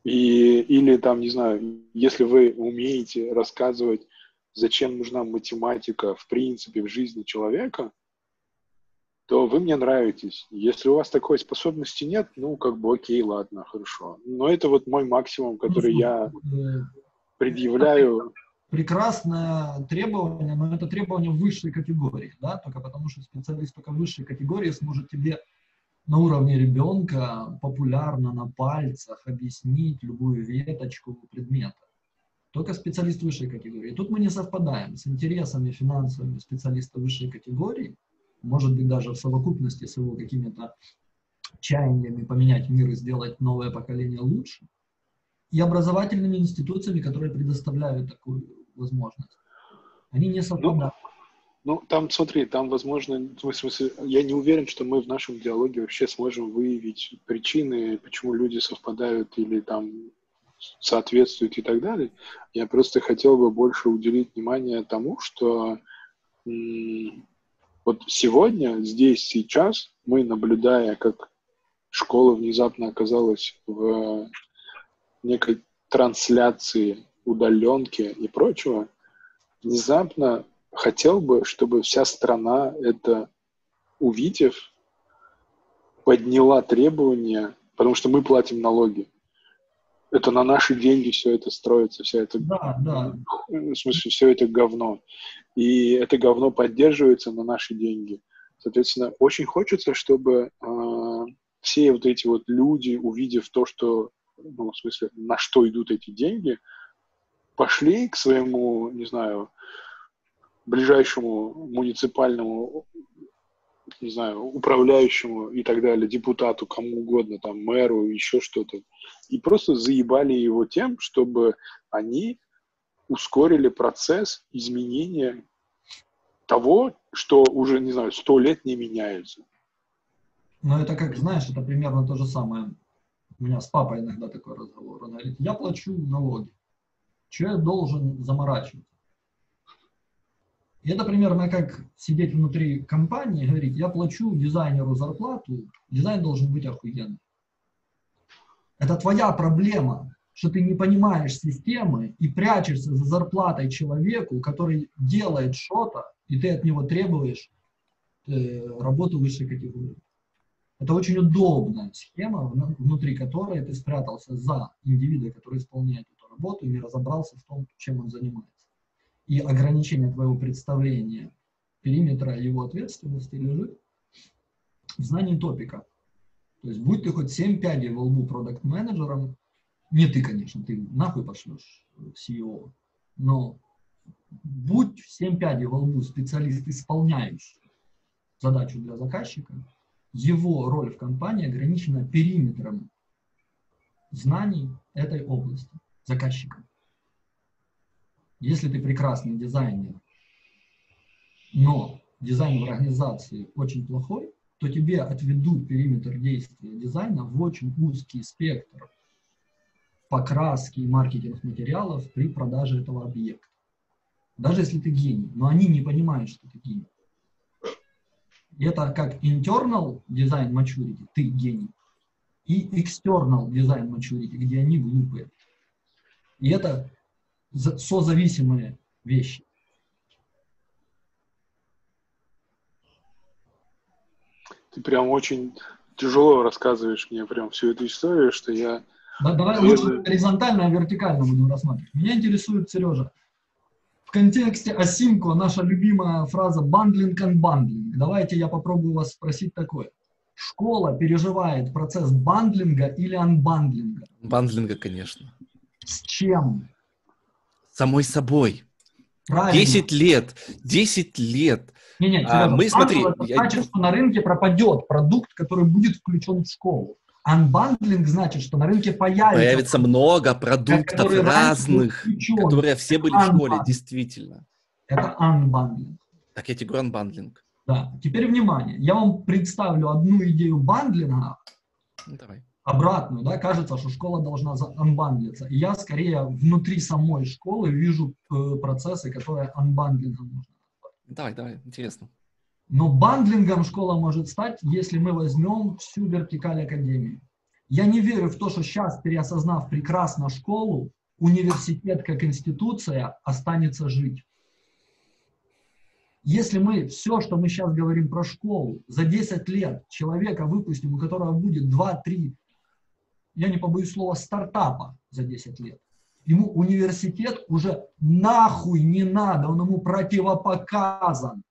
[0.08, 4.06] и, или там, не знаю, если вы умеете рассказывать
[4.54, 7.92] зачем нужна математика в принципе в жизни человека,
[9.26, 10.46] то вы мне нравитесь.
[10.50, 14.18] Если у вас такой способности нет, ну, как бы окей, ладно, хорошо.
[14.24, 16.32] Но это вот мой максимум, который я
[17.36, 18.32] предъявляю.
[18.70, 24.70] Прекрасное требование, но это требование высшей категории, да, только потому что специалист только высшей категории
[24.70, 25.38] сможет тебе
[26.08, 31.76] на уровне ребенка популярно на пальцах объяснить любую веточку предмета
[32.50, 33.94] только специалист высшей категории.
[33.94, 37.94] тут мы не совпадаем с интересами финансовыми специалиста высшей категории,
[38.42, 40.74] может быть, даже в совокупности с его какими-то
[41.60, 44.66] чаяниями поменять мир и сделать новое поколение лучше,
[45.50, 49.36] и образовательными институциями, которые предоставляют такую возможность.
[50.10, 50.94] Они не совпадают.
[51.68, 55.82] Ну, там, смотри, там, возможно, в смысле, я не уверен, что мы в нашем диалоге
[55.82, 60.10] вообще сможем выявить причины, почему люди совпадают или там
[60.80, 62.10] соответствует и так далее.
[62.54, 65.78] Я просто хотел бы больше уделить внимание тому, что
[66.46, 71.30] вот сегодня, здесь, сейчас мы, наблюдая, как
[71.90, 74.26] школа внезапно оказалась в
[75.22, 78.88] некой трансляции, удаленки и прочего,
[79.62, 83.30] внезапно хотел бы, чтобы вся страна это
[83.98, 84.72] увидев,
[86.04, 89.08] подняла требования, потому что мы платим налоги
[90.10, 93.14] это на наши деньги все это строится, вся это, да, да.
[93.48, 95.00] в смысле, все это говно.
[95.54, 98.20] И это говно поддерживается на наши деньги.
[98.58, 101.24] Соответственно, очень хочется, чтобы э,
[101.60, 106.10] все вот эти вот люди, увидев то, что, ну, в смысле, на что идут эти
[106.10, 106.58] деньги,
[107.54, 109.50] пошли к своему, не знаю,
[110.68, 112.86] ближайшему муниципальному
[114.00, 118.80] не знаю, управляющему и так далее, депутату, кому угодно, там, мэру, еще что-то,
[119.28, 121.54] и просто заебали его тем, чтобы
[121.90, 122.38] они
[123.08, 125.42] ускорили процесс изменения
[126.46, 129.42] того, что уже, не знаю, сто лет не меняется.
[130.62, 132.70] Ну, это как, знаешь, это примерно то же самое.
[133.38, 135.04] У меня с папой иногда такой разговор.
[135.04, 136.50] Он говорит, я плачу налоги.
[137.28, 138.97] Что я должен заморачиваться?
[140.88, 146.50] И это примерно как сидеть внутри компании и говорить, я плачу дизайнеру зарплату, дизайн должен
[146.50, 147.18] быть охуенный.
[148.78, 155.56] Это твоя проблема, что ты не понимаешь системы и прячешься за зарплатой человеку, который делает
[155.56, 157.50] что-то, и ты от него требуешь
[158.26, 159.98] э, работу высшей категории.
[160.78, 162.48] Это очень удобная схема,
[162.78, 167.66] внутри которой ты спрятался за индивида, который исполняет эту работу и не разобрался в том,
[167.76, 168.57] чем он занимается
[169.28, 171.30] и ограничение твоего представления
[171.82, 173.78] периметра его ответственности лежит
[174.96, 175.84] в знании топика.
[176.62, 179.36] То есть будь ты хоть 7 пядей во лбу продукт-менеджером,
[179.90, 182.72] не ты, конечно, ты нахуй пошлешь CEO,
[183.16, 183.58] но
[184.42, 187.70] будь 7 пядей во лбу специалист, исполняющий
[188.40, 189.54] задачу для заказчика,
[190.12, 192.90] его роль в компании ограничена периметром
[194.10, 195.70] знаний этой области
[196.04, 196.67] заказчиком.
[198.40, 199.94] Если ты прекрасный дизайнер,
[201.52, 208.22] но дизайн в организации очень плохой, то тебе отведут периметр действия дизайна в очень узкий
[208.22, 208.88] спектр
[210.08, 213.46] покраски и маркетинг материалов при продаже этого объекта.
[214.36, 216.86] Даже если ты гений, но они не понимают, что ты гений.
[218.58, 221.70] Это как internal design maturity, ты гений,
[222.46, 225.28] и external design maturity, где они глупые.
[226.40, 226.90] И это
[227.54, 229.44] созависимые вещи.
[234.72, 235.54] Ты прям очень
[235.96, 238.82] тяжело рассказываешь мне прям всю эту историю, что я...
[239.20, 241.92] Да, давай лучше горизонтально, а вертикально будем рассматривать.
[241.92, 243.10] Меня интересует, Сережа,
[244.04, 247.90] в контексте Asymco наша любимая фраза «bundling and unbundling».
[247.94, 249.90] Давайте я попробую вас спросить такое.
[250.34, 254.04] Школа переживает процесс bundling а или unbundling а?
[254.22, 255.34] Bundling а, конечно.
[255.84, 256.68] С чем?
[257.78, 258.64] Самой собой.
[259.28, 259.52] Правильно.
[259.52, 261.72] 10 лет, 10 лет.
[262.00, 263.36] Не, не, а, мы, смотри, это я...
[263.36, 266.96] значит, что на рынке пропадет продукт, который будет включен в школу.
[267.24, 269.30] Unbundling значит, что на рынке появится...
[269.30, 272.04] Появится много продуктов разных,
[272.36, 274.44] которые все были в школе, действительно.
[274.88, 275.98] Это unbundling.
[276.34, 277.32] Так я тебе говорю unbundling.
[277.64, 277.92] Да.
[278.02, 278.76] Теперь внимание.
[278.80, 281.38] Я вам представлю одну идею bundling а.
[282.08, 282.42] Ну, давай.
[282.68, 285.46] Обратную, да, кажется, что школа должна анбандлиться.
[285.46, 290.52] И я скорее внутри самой школы вижу э, процессы, которые unbundling ом нужно.
[291.06, 292.10] Давай, давай, интересно.
[292.68, 297.22] Но бандлингом школа может стать, если мы возьмем всю вертикаль академии.
[297.70, 304.26] Я не верю в то, что сейчас, переосознав прекрасно школу, университет как институция останется жить.
[306.22, 310.98] Если мы все, что мы сейчас говорим про школу, за 10 лет человека выпустим, у
[310.98, 312.34] которого будет 2-3,
[313.38, 315.78] я не побоюсь слова, стартапа за 10 лет,
[316.24, 321.44] ему университет уже нахуй не надо, он ему противопоказан.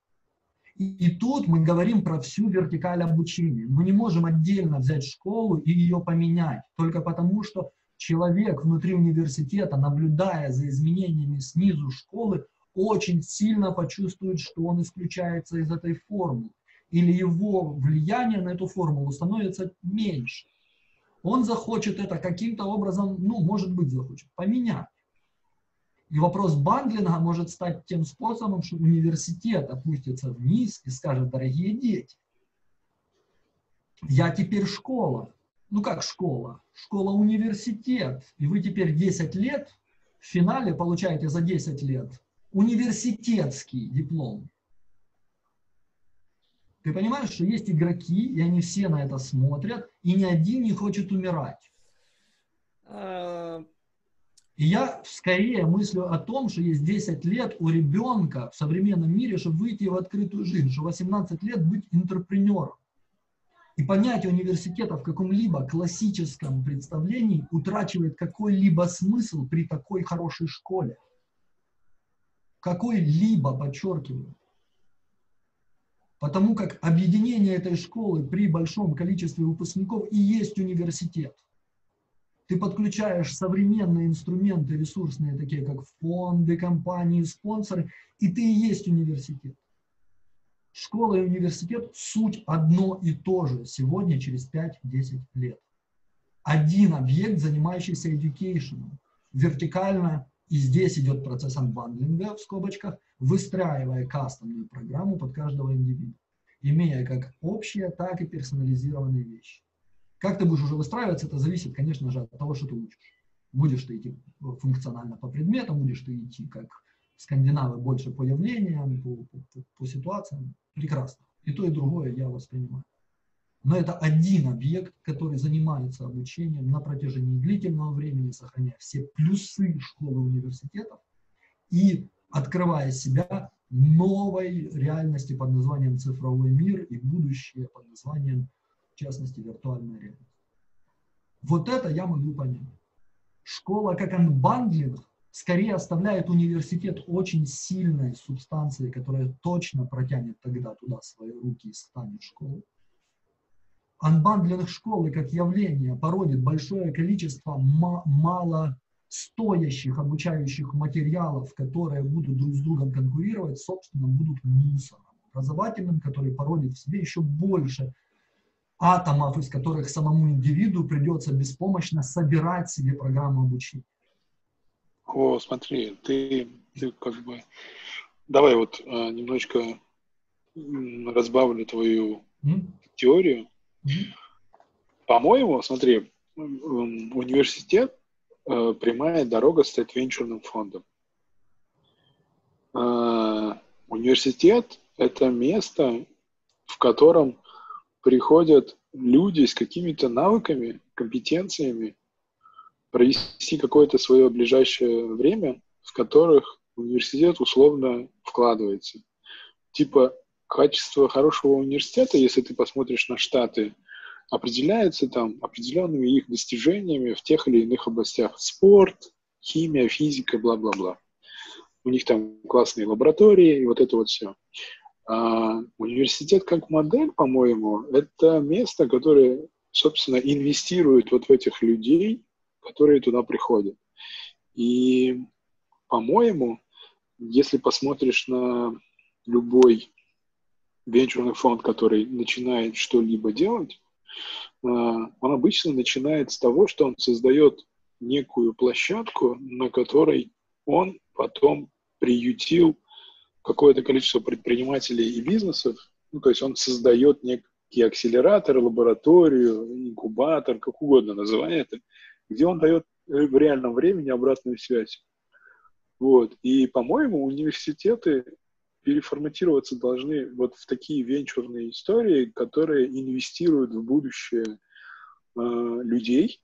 [0.75, 3.65] И, и тут мы говорим про всю вертикаль обучения.
[3.67, 9.77] Мы не можем отдельно взять школу и ее поменять, только потому что человек внутри университета,
[9.77, 12.45] наблюдая за изменениями снизу школы,
[12.75, 16.51] очень сильно почувствует, что он исключается из этой формулы.
[16.91, 20.45] Или его влияние на эту формулу становится меньше.
[21.27, 24.87] Он захочет это каким-то образом, ну, может быть, захочет поменять.
[26.09, 32.15] И вопрос бандлинга может стать тем способом, что университет опустится вниз и скажет, дорогие дети,
[34.07, 35.33] я теперь школа.
[35.69, 36.61] Ну как школа?
[36.71, 38.23] Школа-университет.
[38.37, 39.75] И вы теперь 10 лет
[40.19, 42.21] в финале получаете за 10 лет
[42.53, 44.49] университетский диплом.
[46.83, 50.71] Ты понимаешь, что есть игроки, и они все на это смотрят, и ни один не
[50.71, 51.69] хочет умирать.
[54.55, 59.37] И я скорее мыслю о том, что есть 10 лет у ребенка в современном мире,
[59.37, 62.75] чтобы выйти в открытую жизнь, что 18 лет быть интерпренером.
[63.75, 70.95] И понятие университета в каком-либо классическом представлении утрачивает какой-либо смысл при такой хорошей школе.
[72.61, 74.33] Какой-либо, подчеркиваю.
[76.19, 81.35] Потому как объединение этой школы при большом количестве выпускников и есть университет.
[82.47, 89.55] Ты подключаешь современные инструменты ресурсные, такие как фонды, компании, спонсоры, и ты и есть университет.
[90.71, 95.59] Школа и университет– суть одно и то же сегодня, через 5-10 лет.
[96.43, 98.83] Один объект, занимающийся education,
[99.33, 106.17] вертикально, и здесь идет процесс анбандлинга в скобочках, выстраивая кастомную программу под каждого индивида,
[106.61, 109.61] имея как общие, так и персонализированные вещи.
[110.19, 112.97] Как ты будешь уже выстраиваться, это зависит, конечно же, от того, что ты учишь.
[113.51, 116.67] Будешь ты идти функционально по предметам, будешь ты идти как
[117.17, 119.43] скандинавы больше по явлениям, по, по,
[119.77, 120.55] по ситуациям.
[120.73, 121.25] Прекрасно.
[121.43, 122.83] И то, и другое я воспринимаю.
[123.67, 130.21] Но это один объект, который занимается обучением на протяжении длительного времени, сохраняя все плюсы школы
[130.21, 131.01] университетов
[131.69, 138.47] и открывая себя новой реальности под названием цифровой мир и будущее под названием
[138.93, 140.31] в частности, виртуальная реальность.
[141.41, 142.79] Вот это я могу понять.
[143.43, 151.33] Школа как unbundling скорее оставляет университет очень сильной субстанцией, которая точно протянет тогда туда свои
[151.33, 152.63] руки и станет школой.
[153.99, 162.61] Unbundling школы как явление породит большое количество мало стоящих обучающих материалов, которые будут друг с
[162.61, 167.93] другом конкурировать, собственно, будут мусором образовательным, который породит в себе еще больше
[168.79, 173.83] атомов, из которых самому индивиду придется беспомощно собирать себе программу обучения.
[175.05, 177.43] О, смотри, ты, ты как бы...
[178.27, 179.79] Давай вот а, немножечко
[180.55, 182.67] разбавлю твою mm?
[182.95, 183.47] теорию.
[185.05, 187.97] По-моему, смотри, университет
[188.45, 190.83] э, прямая дорога стать венчурным фондом.
[192.75, 193.53] Э,
[193.87, 196.05] университет– это место,
[196.65, 197.39] в котором
[198.01, 201.95] приходят люди с какими-то навыками, компетенциями,
[202.91, 208.99] провести какое-то свое ближайшее время, в которых университет условно вкладывается.
[209.71, 210.13] Типа
[210.47, 213.75] качество хорошего университета, если ты посмотришь на Штаты,
[214.29, 218.39] определяется там определенными их достижениями в тех или иных областях.
[218.39, 220.97] Спорт, химия, физика, бла-бла-бла.
[221.83, 224.35] У них там классные лаборатории и вот это вот все.
[225.07, 232.25] А университет как модель, по-моему, это место, которое, собственно, инвестирует вот в этих людей,
[232.61, 233.77] которые туда приходят.
[234.53, 235.21] И,
[235.87, 236.59] по-моему,
[237.19, 238.73] если посмотришь на
[239.25, 239.93] любой
[240.87, 243.79] венчурный фонд, который начинает что-либо делать,
[244.63, 247.59] а, он обычно начинает с того, что он создает
[247.99, 250.31] некую площадку, на которой
[250.65, 251.69] он потом
[251.99, 252.77] приютил
[253.41, 255.77] какое-то количество предпринимателей и бизнесов,
[256.11, 261.79] ну, то есть он создает некий акселератор, лабораторию, инкубатор, как угодно называй это,
[262.29, 265.03] где он дает в реальном времени обратную связь.
[265.99, 266.35] Вот.
[266.43, 268.25] И, по-моему, университеты
[268.87, 274.57] переформатироваться должны вот в такие венчурные истории, которые инвестируют в будущее э,
[275.35, 276.41] людей,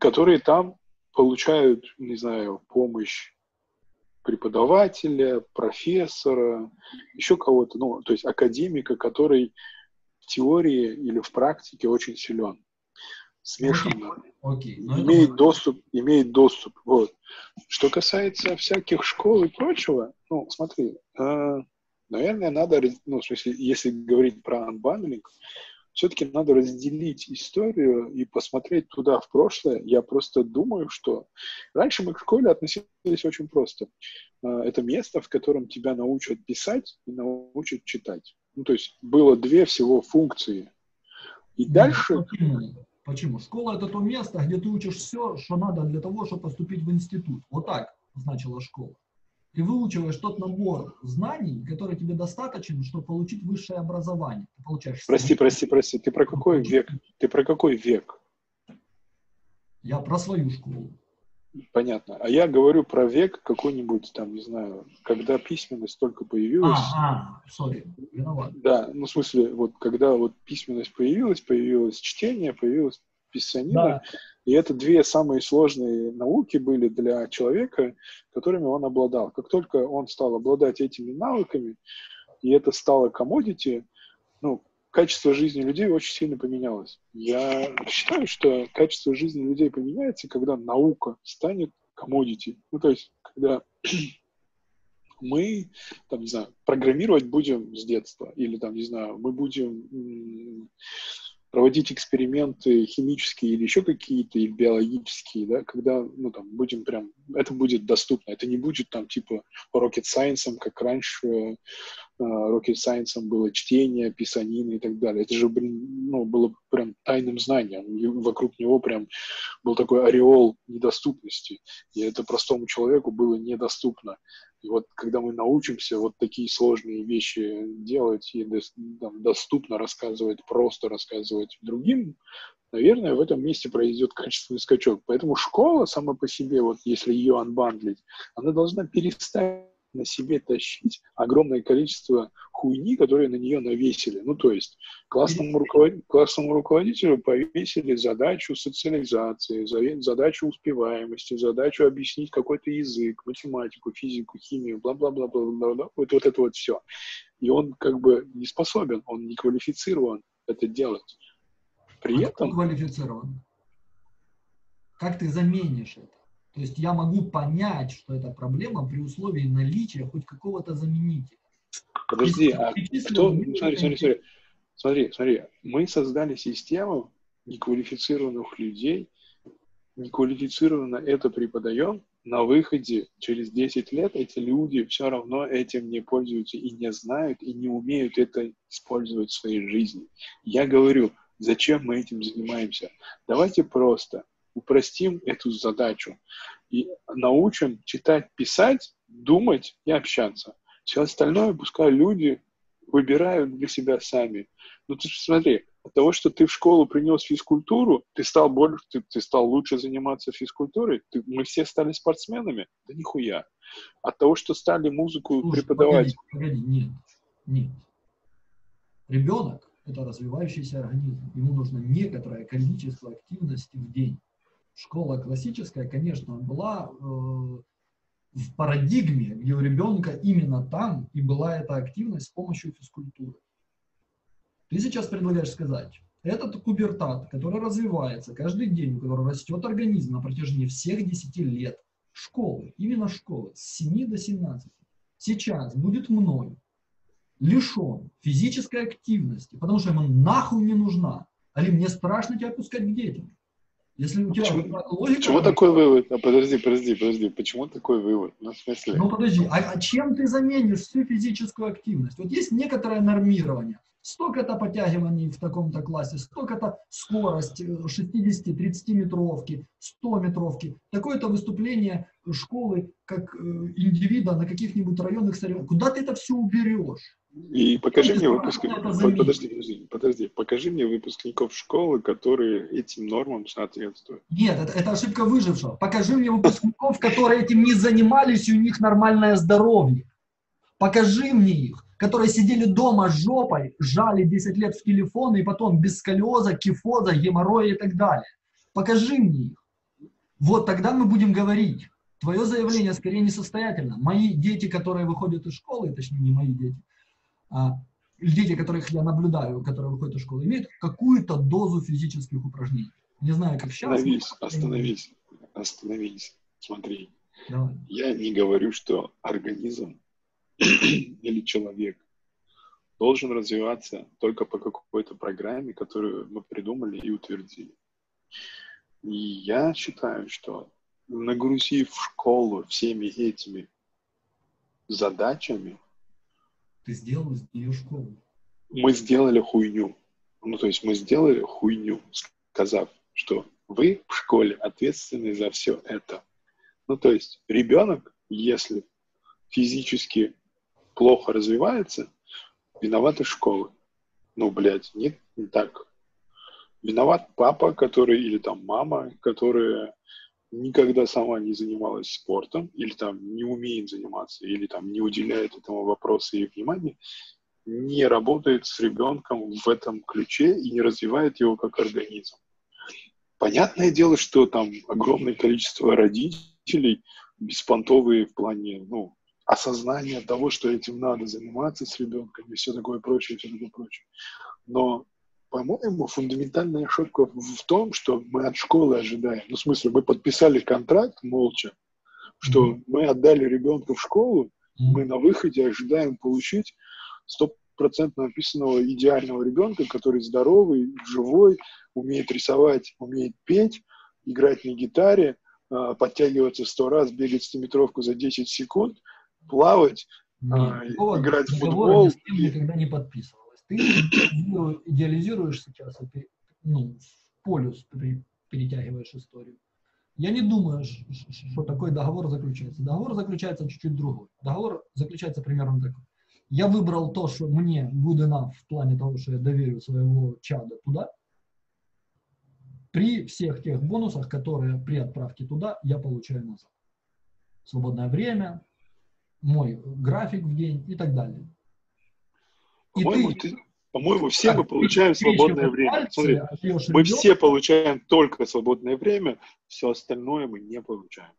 [0.00, 0.74] которые там
[1.12, 3.32] получают, не знаю, помощь
[4.24, 6.68] преподавателя, профессора,
[7.14, 9.54] еще кого-то, ну, то есть академика, который
[10.18, 12.64] в теории или в практике очень силен,
[13.42, 14.78] смешанно, okay.
[14.78, 15.02] Okay.
[15.02, 17.14] имеет доступ, имеет доступ, вот.
[17.68, 21.58] Что касается всяких школ и прочего, ну, смотри, э,
[22.08, 25.28] наверное, надо, ну, в смысле, если говорить про unbundling,
[25.92, 29.82] все-таки надо разделить историю и посмотреть туда в прошлое.
[29.84, 31.26] Я просто думаю, что
[31.74, 33.88] раньше мы к школе относились очень просто.
[34.42, 38.36] А, это место, в котором тебя научат писать и научат читать.
[38.54, 40.72] Ну, то есть было две всего функции.
[41.56, 42.24] И дальше...
[43.10, 43.40] Почему?
[43.40, 46.92] Школа– это то место, где ты учишь все, что надо для того, чтобы поступить в
[46.92, 47.42] институт.
[47.50, 48.94] Вот так значила школа.
[49.52, 54.46] Ты выучиваешь тот набор знаний, который тебе достаточен, чтобы получить высшее образование.
[54.56, 55.98] Ты получаешь прости, прости, прости.
[55.98, 56.88] Ты про какой век?
[57.18, 58.20] Ты про какой век?
[59.82, 60.92] Я про свою школу.
[61.72, 62.16] Понятно.
[62.20, 66.78] А я говорю про век какой-нибудь, там, не знаю, когда письменность только появилась.
[66.96, 68.52] А, сори, виноват.
[68.60, 74.02] Да, ну, в смысле, вот когда вот письменность появилась, появилось чтение, появилась писанина, да.
[74.44, 77.94] И это две самые сложные науки были для человека,
[78.32, 79.30] которыми он обладал.
[79.30, 81.76] Как только он стал обладать этими навыками,
[82.40, 83.84] и это стало commodity,
[84.40, 87.00] ну, качество жизни людей очень сильно поменялось.
[87.12, 92.58] Я считаю, что качество жизни людей поменяется, когда наука станет commodity.
[92.72, 93.62] Ну, то есть, когда
[95.20, 95.70] мы,
[96.08, 100.68] там, не знаю, программировать будем с детства, или, там, не знаю, мы будем
[101.50, 107.52] проводить эксперименты химические или еще какие-то, или биологические, да, когда, ну, там, будем прям, это
[107.52, 109.42] будет доступно, это не будет там, типа,
[109.74, 111.56] rocket science, как раньше
[112.20, 115.24] rocket science было чтение, писанина и так далее.
[115.24, 119.08] Это же, блин, ну, было прям тайным знанием, и вокруг него прям
[119.62, 121.60] был такой ореол недоступности,
[121.94, 124.18] и это простому человеку было недоступно.
[124.62, 128.46] И вот когда мы научимся вот такие сложные вещи делать и
[129.00, 132.16] там, доступно рассказывать, просто рассказывать другим,
[132.72, 135.02] наверное, в этом месте произойдет качественный скачок.
[135.06, 138.04] Поэтому школа сама по себе, вот если ее анбандлить,
[138.34, 144.20] она должна перестать на себе тащить огромное количество хуйни, которые на нее навесили.
[144.20, 144.76] Ну, то есть
[145.08, 145.94] классному, руковод...
[146.06, 149.64] классному руководителю повесили задачу социализации,
[150.00, 155.88] задачу успеваемости, задачу объяснить какой-то язык, математику, физику, химию, бла-бла-бла-бла-бла.
[155.96, 156.80] Вот, вот это вот все.
[157.40, 161.18] И он как бы не способен, он не квалифицирован это делать.
[162.02, 162.52] При а этом...
[162.52, 163.42] квалифицирован?
[164.98, 166.19] Как ты заменишь это?
[166.60, 171.38] То есть я могу понять, что это проблема при условии наличия хоть какого-то заменителя.
[172.06, 172.74] Подожди, а
[173.08, 173.30] кто...
[173.30, 174.20] Смотри, смотри, смотри.
[174.74, 175.42] Смотри, смотри.
[175.62, 177.14] Мы создали систему
[177.46, 179.08] неквалифицированных людей,
[179.96, 186.58] неквалифицированно это преподаем, на выходе через 10 лет эти люди все равно этим не пользуются
[186.58, 190.08] и не знают, и не умеют это использовать в своей жизни.
[190.44, 192.90] Я говорю, зачем мы этим занимаемся?
[193.26, 194.24] Давайте просто
[194.60, 196.18] упростим эту задачу
[196.70, 200.54] и научим читать, писать, думать и общаться.
[200.84, 202.40] Все остальное пускай люди
[202.86, 204.48] выбирают для себя сами.
[204.88, 209.02] Ну ты смотри, от того, что ты в школу принес физкультуру, ты стал больше, ты,
[209.08, 213.44] ты стал лучше заниматься физкультурой, ты, мы все стали спортсменами, да нихуя.
[214.02, 216.14] От того, что стали музыку Слушай, преподавать.
[216.30, 216.90] Погоди, погоди, нет,
[217.46, 217.72] нет.
[219.08, 221.30] Ребенок– это развивающийся организм.
[221.34, 224.20] Ему нужно некоторое количество активности в день.
[224.82, 231.76] Школа классическая, конечно, была э, в парадигме, где у ребенка именно там и была эта
[231.76, 233.34] активность с помощью физкультуры.
[234.70, 240.22] Ты сейчас предлагаешь сказать, этот кубертат, который развивается каждый день, у которого растет организм на
[240.22, 241.76] протяжении всех 10 лет,
[242.12, 244.72] школы, именно школы, с 7 до 17,
[245.18, 246.56] сейчас будет мной
[247.38, 251.26] лишен физической активности, потому что ему нахуй не нужна.
[251.52, 253.36] Али, мне страшно тебя пускать к детям.
[254.00, 255.16] Если у тебя почему, логика...
[255.16, 256.10] Почему такой вывод?
[256.10, 257.28] А подожди, подожди, подожди.
[257.28, 258.32] Почему такой вывод?
[258.40, 258.94] Ну, в смысле?
[258.94, 259.44] Ну, подожди.
[259.50, 262.16] А, а чем ты заменишь всю физическую активность?
[262.16, 263.78] Вот есть некоторое нормирование.
[264.00, 268.54] Столько-то подтягиваний в таком-то классе, столько-то скорость 60-30
[268.86, 275.68] э, метровки, 100 метровки, такое-то выступление школы как э, индивида на каких-нибудь районных соревнованиях.
[275.68, 277.19] Куда ты это все уберешь?
[277.32, 284.24] И покажи мне выпускников, подожди, подожди, подожди, покажи мне выпускников школы, которые этим нормам соответствуют.
[284.30, 285.76] Нет, это, это ошибка выжившего.
[285.76, 290.10] Покажи мне выпускников, которые этим не занимались, и у них нормальное здоровье.
[290.78, 295.98] Покажи мне их, которые сидели дома жопой, жали 10 лет в телефон, и потом без
[295.98, 298.26] сколиоза, кифоза, геморроя и так далее.
[298.72, 299.64] Покажи мне их.
[300.40, 301.88] Вот тогда мы будем говорить.
[302.18, 303.96] Твое заявление скорее несостоятельно.
[303.98, 306.76] Мои дети, которые выходят из школы, точнее не мои дети,
[308.20, 312.92] дети, которых я наблюдаю, которые выходят из школы, имеют какую-то дозу физических упражнений.
[313.20, 313.92] Не знаю, как сейчас.
[313.92, 315.14] Остановись, остановись,
[315.54, 316.36] остановись.
[316.58, 317.10] Смотри,
[317.48, 317.74] Давай.
[317.88, 319.98] я не говорю, что организм
[320.58, 321.98] или человек
[322.98, 327.74] должен развиваться только по какой-то программе, которую мы придумали и утвердили.
[329.02, 330.70] И я считаю, что
[331.08, 333.68] нагрузив школу всеми этими
[334.88, 335.78] задачами,
[336.90, 338.16] ты сделал из нее школу.
[338.68, 339.96] Мы сделали хуйню.
[340.42, 342.00] Ну, то есть мы сделали хуйню,
[342.52, 346.24] сказав, что вы в школе ответственны за все это.
[346.88, 348.84] Ну, то есть ребенок, если
[349.50, 350.34] физически
[350.94, 352.10] плохо развивается,
[352.80, 353.72] виновата школа.
[354.34, 355.86] Ну, блядь, нет, не так.
[356.82, 359.94] Виноват папа, который, или там мама, которая
[360.50, 365.84] никогда сама не занималась спортом, или там не умеет заниматься, или там не уделяет этому
[365.84, 366.96] вопросу и внимания,
[367.66, 372.36] не работает с ребенком в этом ключе и не развивает его как организм.
[373.38, 377.02] Понятное дело, что там огромное количество родителей
[377.38, 383.00] беспонтовые в плане, ну, осознания того, что этим надо заниматься с ребенком и все такое
[383.00, 384.04] прочее, все такое прочее.
[384.66, 385.06] Но
[385.50, 389.42] по-моему, фундаментальная ошибка в том, что мы от школы ожидаем.
[389.48, 391.72] Ну, в смысле, мы подписали контракт молча,
[392.38, 392.82] что mm-hmm.
[392.86, 394.50] мы отдали ребенка в школу, mm-hmm.
[394.92, 396.74] мы на выходе ожидаем получить
[397.26, 401.58] стопроцентно написанного идеального ребенка, который здоровый, живой,
[401.94, 403.82] умеет рисовать, умеет петь,
[404.24, 405.36] играть на гитаре,
[405.68, 408.98] а, подтягиваться сто раз, бегать стометровку за 10 секунд,
[409.48, 410.06] плавать,
[410.40, 412.06] Нет, играть в футбол.
[412.06, 413.39] Ни с кем никогда не подписывал
[413.70, 413.76] ты
[414.86, 415.96] идеализируешь сейчас,
[416.62, 416.96] ну,
[417.42, 417.86] полюс
[418.48, 419.56] перетягиваешь историю.
[420.16, 422.82] Я не думаю, что такой договор заключается.
[422.82, 424.28] Договор заключается чуть-чуть другой.
[424.42, 426.04] Договор заключается примерно такой.
[426.48, 430.76] Я выбрал то, что мне good enough в плане того, что я доверю своего чада
[430.84, 431.08] туда,
[432.90, 436.72] при всех тех бонусах, которые при отправке туда я получаю назад.
[437.62, 438.66] Свободное время,
[439.40, 441.48] мой график в день и так далее.
[442.92, 443.56] По-моему, ты...
[443.92, 446.08] По-моему, все мы получаем свободное время.
[446.10, 446.40] Смотри,
[446.88, 451.32] мы все получаем только свободное время, все остальное мы не получаем.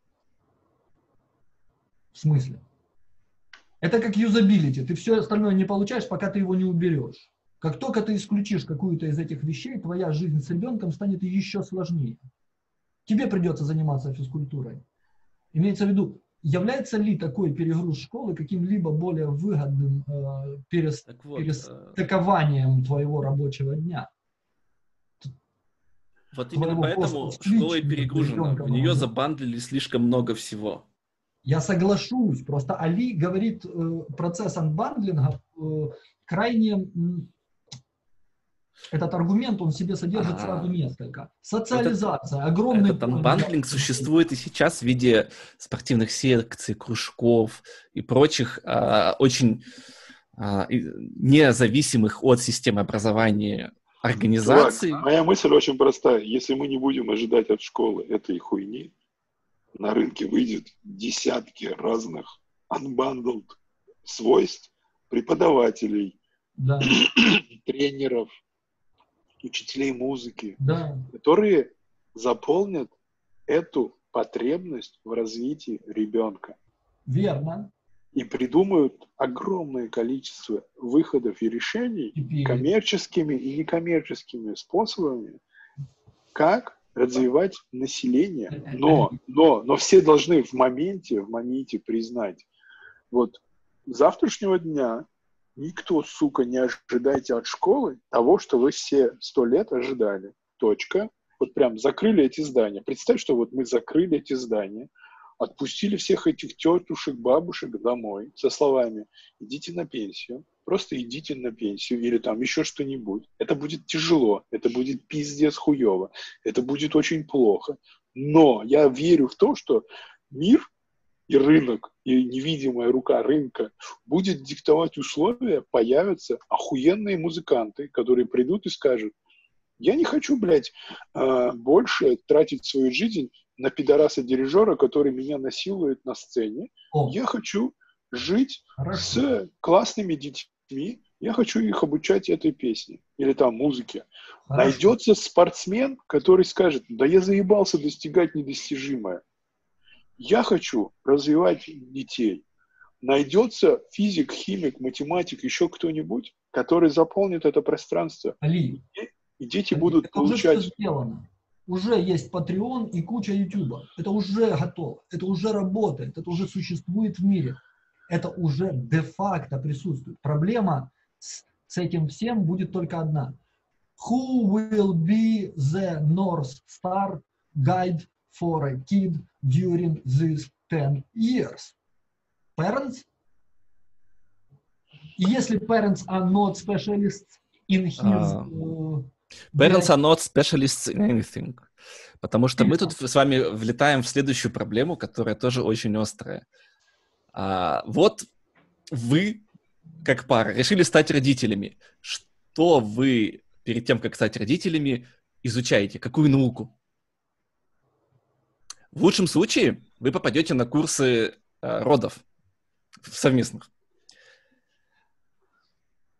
[2.12, 2.60] В смысле?
[3.80, 4.84] Это как юзабилити.
[4.84, 7.30] Ты все остальное не получаешь, пока ты его не уберешь.
[7.58, 12.18] Как только ты исключишь какую-то из этих вещей, твоя жизнь с ребенком станет еще сложнее.
[13.04, 14.82] Тебе придется заниматься физкультурой.
[15.52, 22.80] Имеется в виду, Является ли такой перегруз школы каким-либо более выгодным э, перес, вот, перестыкованием
[22.80, 22.84] э...
[22.84, 24.10] твоего рабочего дня?
[26.34, 28.54] Вот именно поэтому школа и перегружена.
[28.54, 30.84] В нее забандлили слишком много всего.
[31.44, 35.88] Я соглашусь, просто Али говорит, э, процесс анбандлинга э,
[36.24, 36.88] крайне...
[38.90, 40.46] Этот аргумент, он в себе содержит А-а-а.
[40.46, 41.30] сразу несколько.
[41.40, 42.90] Социализация, этот, огромный...
[42.90, 47.62] Этот unbundling существует и сейчас в виде спортивных секций, кружков
[47.94, 49.64] и прочих а, очень
[50.36, 53.72] а, независимых от системы образования
[54.02, 54.90] организаций.
[54.90, 56.20] Чувак, моя мысль очень простая.
[56.20, 58.92] Если мы не будем ожидать от школы этой хуйни,
[59.78, 63.46] на рынке выйдет десятки разных unbundled
[64.04, 64.70] свойств
[65.08, 66.18] преподавателей,
[66.56, 66.80] да.
[67.66, 68.28] тренеров,
[69.42, 70.98] учителей музыки, да.
[71.12, 71.72] которые
[72.14, 72.90] заполнят
[73.46, 76.56] эту потребность в развитии ребенка.
[77.06, 77.72] Верно.
[78.12, 82.44] И придумают огромное количество выходов и решений Теперь.
[82.44, 85.38] коммерческими и некоммерческими способами,
[86.32, 88.62] как развивать население.
[88.74, 92.46] Но, но, но все должны в моменте, в моменте признать,
[93.10, 93.40] вот
[93.86, 95.06] завтрашнего дня
[95.56, 100.34] никто, сука, не ожидайте от школы того, что вы все сто лет ожидали.
[100.58, 101.10] Точка.
[101.38, 102.82] Вот прям закрыли эти здания.
[102.82, 104.88] Представь, что вот мы закрыли эти здания,
[105.38, 109.06] отпустили всех этих тетушек, бабушек домой со словами
[109.40, 113.28] «идите на пенсию», просто идите на пенсию или там еще что-нибудь.
[113.38, 116.12] Это будет тяжело, это будет пиздец хуево,
[116.44, 117.76] это будет очень плохо.
[118.14, 119.84] Но я верю в то, что
[120.30, 120.70] мир
[121.32, 123.70] и рынок, и невидимая рука рынка
[124.04, 129.14] будет диктовать условия, появятся охуенные музыканты, которые придут и скажут,
[129.78, 130.72] я не хочу, блядь,
[131.14, 136.68] а, больше тратить свою жизнь на пидораса-дирижера, который меня насилует на сцене.
[136.92, 137.10] О.
[137.10, 137.74] Я хочу
[138.10, 139.00] жить Хорошо.
[139.00, 144.04] с классными детьми, я хочу их обучать этой песне или там музыке.
[144.48, 144.70] Хорошо.
[144.70, 149.22] Найдется спортсмен, который скажет, да я заебался достигать недостижимое.
[150.24, 152.44] Я хочу развивать детей.
[153.00, 158.36] Найдется физик, химик, математик, еще кто-нибудь, который заполнит это пространство.
[158.40, 158.84] Али,
[159.38, 160.58] и, дети Али, будут это получать...
[160.58, 161.28] Уже сделано.
[161.66, 163.84] Уже есть Patreon и куча YouTube.
[163.96, 165.02] Это уже готово.
[165.10, 166.18] Это уже работает.
[166.18, 167.56] Это уже существует в мире
[168.12, 170.20] это уже де-факто присутствует.
[170.20, 173.34] Проблема с, с этим всем будет только одна.
[174.06, 177.22] Who will be the North Star
[177.54, 178.06] guide
[178.38, 179.16] for a kid
[179.46, 181.74] during these 10 years?
[182.56, 183.02] Parents?
[185.16, 187.38] Если parents are not specialists
[187.68, 188.00] in his...
[188.00, 189.02] Uh,
[189.56, 191.54] parents are not specialists in anything.
[192.20, 196.46] Потому что мы тут с вами влетаем в следующую проблему, которая тоже очень острая.
[197.32, 198.24] А, вот
[198.90, 199.42] вы,
[200.04, 201.78] как пара, решили стать родителями.
[202.00, 205.08] Что вы перед тем, как стать родителями,
[205.42, 205.98] изучаете?
[205.98, 206.78] Какую науку?
[208.92, 212.20] В лучшем случае вы попадете на курсы э, родов
[213.02, 213.70] совместных.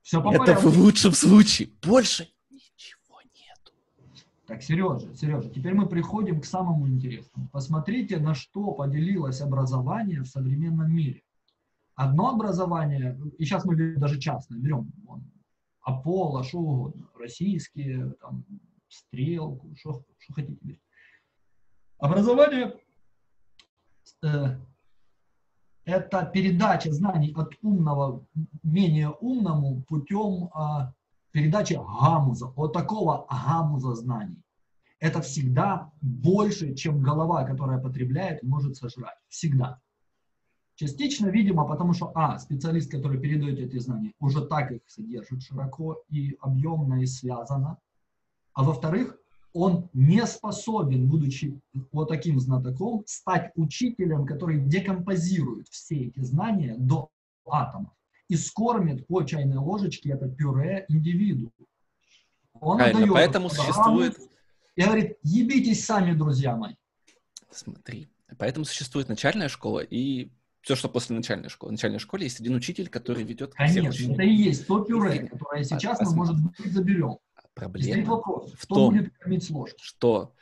[0.00, 1.70] Все Это в лучшем случае.
[1.82, 3.72] Больше ничего нет.
[4.46, 7.48] Так, Сережа, Сережа, теперь мы приходим к самому интересному.
[7.52, 11.22] Посмотрите, на что поделилось образование в современном мире
[11.94, 15.24] одно образование, и сейчас мы берем даже частное, берем вон,
[15.82, 18.44] Аполло, что угодно, российские, там,
[18.88, 20.82] стрелку, что, что хотите берите.
[22.02, 22.74] Образование
[24.24, 24.56] э,
[25.84, 28.26] это передача знаний от умного
[28.64, 30.92] менее умному путем э,
[31.30, 34.42] передачи гамуза, вот такого гамуза знаний.
[34.98, 39.18] Это всегда больше, чем голова, которая потребляет, может сожрать.
[39.28, 39.80] Всегда.
[40.74, 46.02] Частично, видимо, потому что, а, специалист, который передает эти знания, уже так их содержит широко
[46.08, 47.78] и объемно и связано.
[48.54, 49.21] А во-вторых,
[49.52, 51.60] он не способен, будучи
[51.92, 57.10] вот таким знатоком, стать учителем, который декомпозирует все эти знания до
[57.46, 57.92] атомов
[58.28, 61.52] и скормит по чайной ложечке это пюре индивиду.
[62.60, 64.16] Он Правильно, поэтому существует...
[64.74, 66.74] И говорит, ебитесь сами, друзья мои.
[67.50, 70.30] Смотри, поэтому существует начальная школа и
[70.62, 71.70] все, что после начальной школы.
[71.70, 75.64] В начальной школе есть один учитель, который ведет Конечно, это и есть то пюре, которое
[75.64, 77.18] сейчас мы, может быть, заберем.
[77.54, 79.10] Проблема вопрос, в том,
[79.80, 80.34] что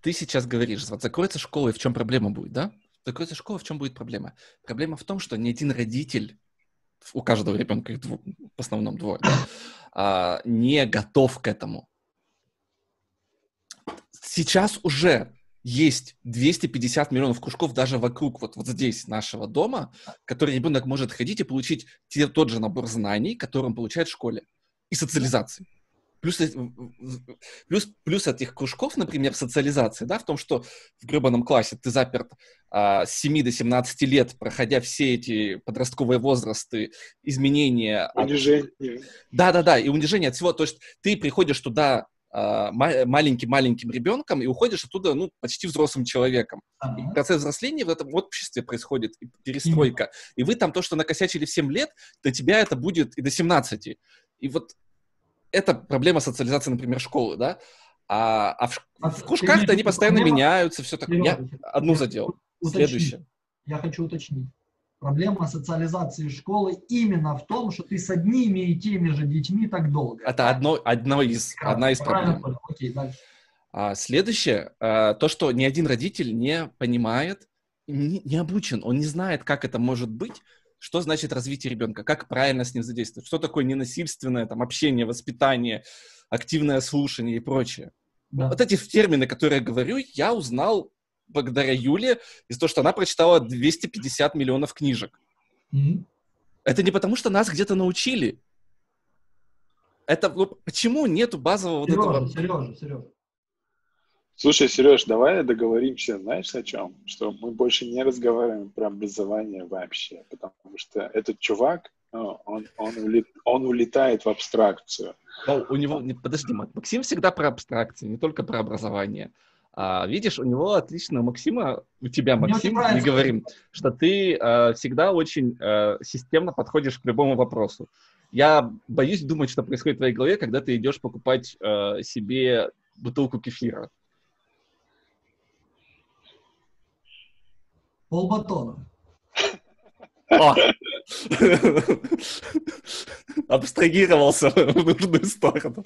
[0.00, 2.72] ты сейчас говоришь, вот закроется школа, и в чем проблема будет, да?
[3.04, 4.34] Закроется школа, в чем будет проблема?
[4.64, 6.38] Проблема в том, что ни один родитель,
[7.12, 8.22] у каждого ребенка их дву,
[8.56, 9.20] в основном двое,
[9.92, 11.88] а, не готов к этому.
[14.10, 19.92] Сейчас уже есть 250 миллионов кружков даже вокруг, вот, вот здесь, нашего дома,
[20.24, 24.12] который ребенок может ходить и получить те, тот же набор знаний, который он получает в
[24.12, 24.44] школе,
[24.90, 25.66] и социализации.
[26.24, 26.40] Плюс,
[27.68, 30.62] плюс, плюс этих кружков, например, социализации, да, в том, что
[30.98, 32.30] в гребаном классе ты заперт
[32.70, 38.10] а, с 7 до 17 лет, проходя все эти подростковые возрасты, изменения.
[38.14, 39.02] Унижение.
[39.30, 40.54] Да-да-да, и унижение от всего.
[40.54, 46.62] То есть ты приходишь туда а, маленьким-маленьким ребенком и уходишь оттуда, ну, почти взрослым человеком.
[46.78, 47.02] Ага.
[47.02, 50.10] И процесс взросления в этом обществе происходит, и перестройка.
[50.36, 51.90] И вы там то, что накосячили в 7 лет,
[52.22, 53.98] до тебя это будет и до 17.
[54.40, 54.70] И вот
[55.54, 57.58] это проблема социализации, например, школы, да?
[58.08, 60.36] А, а в, а в кружках-то они постоянно проблема...
[60.36, 61.22] меняются, все такое.
[61.22, 62.36] Я одну задел.
[62.62, 63.24] Следующее.
[63.66, 64.48] Я хочу уточнить.
[64.98, 69.92] Проблема социализации школы именно в том, что ты с одними и теми же детьми так
[69.92, 70.24] долго.
[70.24, 72.42] Это одно, одно из, одна из проблем.
[72.68, 73.18] Окей, дальше.
[73.72, 77.48] А, следующее, а, то, что ни один родитель не понимает,
[77.86, 80.42] не, не обучен, он не знает, как это может быть,
[80.84, 85.82] что значит развитие ребенка, как правильно с ним задействовать, что такое ненасильственное там, общение, воспитание,
[86.28, 87.92] активное слушание и прочее.
[88.30, 88.48] Да.
[88.48, 90.92] Вот эти термины, которые я говорю, я узнал
[91.26, 92.20] благодаря Юле
[92.50, 95.18] из-за того, что она прочитала 250 миллионов книжек.
[95.72, 96.04] Mm-hmm.
[96.64, 98.38] Это не потому, что нас где-то научили.
[100.06, 102.28] Это ну, почему нету базового Сережа, вот этого...
[102.28, 103.04] Сережа, Сережа.
[104.36, 106.94] Слушай, Сереж, давай договоримся, знаешь, о чем?
[107.06, 112.96] Что мы больше не разговариваем про образование вообще, потому что этот чувак, ну, он, он,
[112.98, 115.14] улет, он улетает в абстракцию.
[115.46, 119.30] Но у него, подожди, Максим всегда про абстракции, не только про образование.
[119.72, 125.12] А, видишь, у него отлично, Максима, у тебя, Максим, не говорим, что ты а, всегда
[125.12, 127.88] очень а, системно подходишь к любому вопросу.
[128.32, 133.40] Я боюсь думать, что происходит в твоей голове, когда ты идешь покупать а, себе бутылку
[133.40, 133.90] кефира.
[138.08, 138.86] Полбатона.
[143.48, 145.84] Абстрагировался в нужную сторону.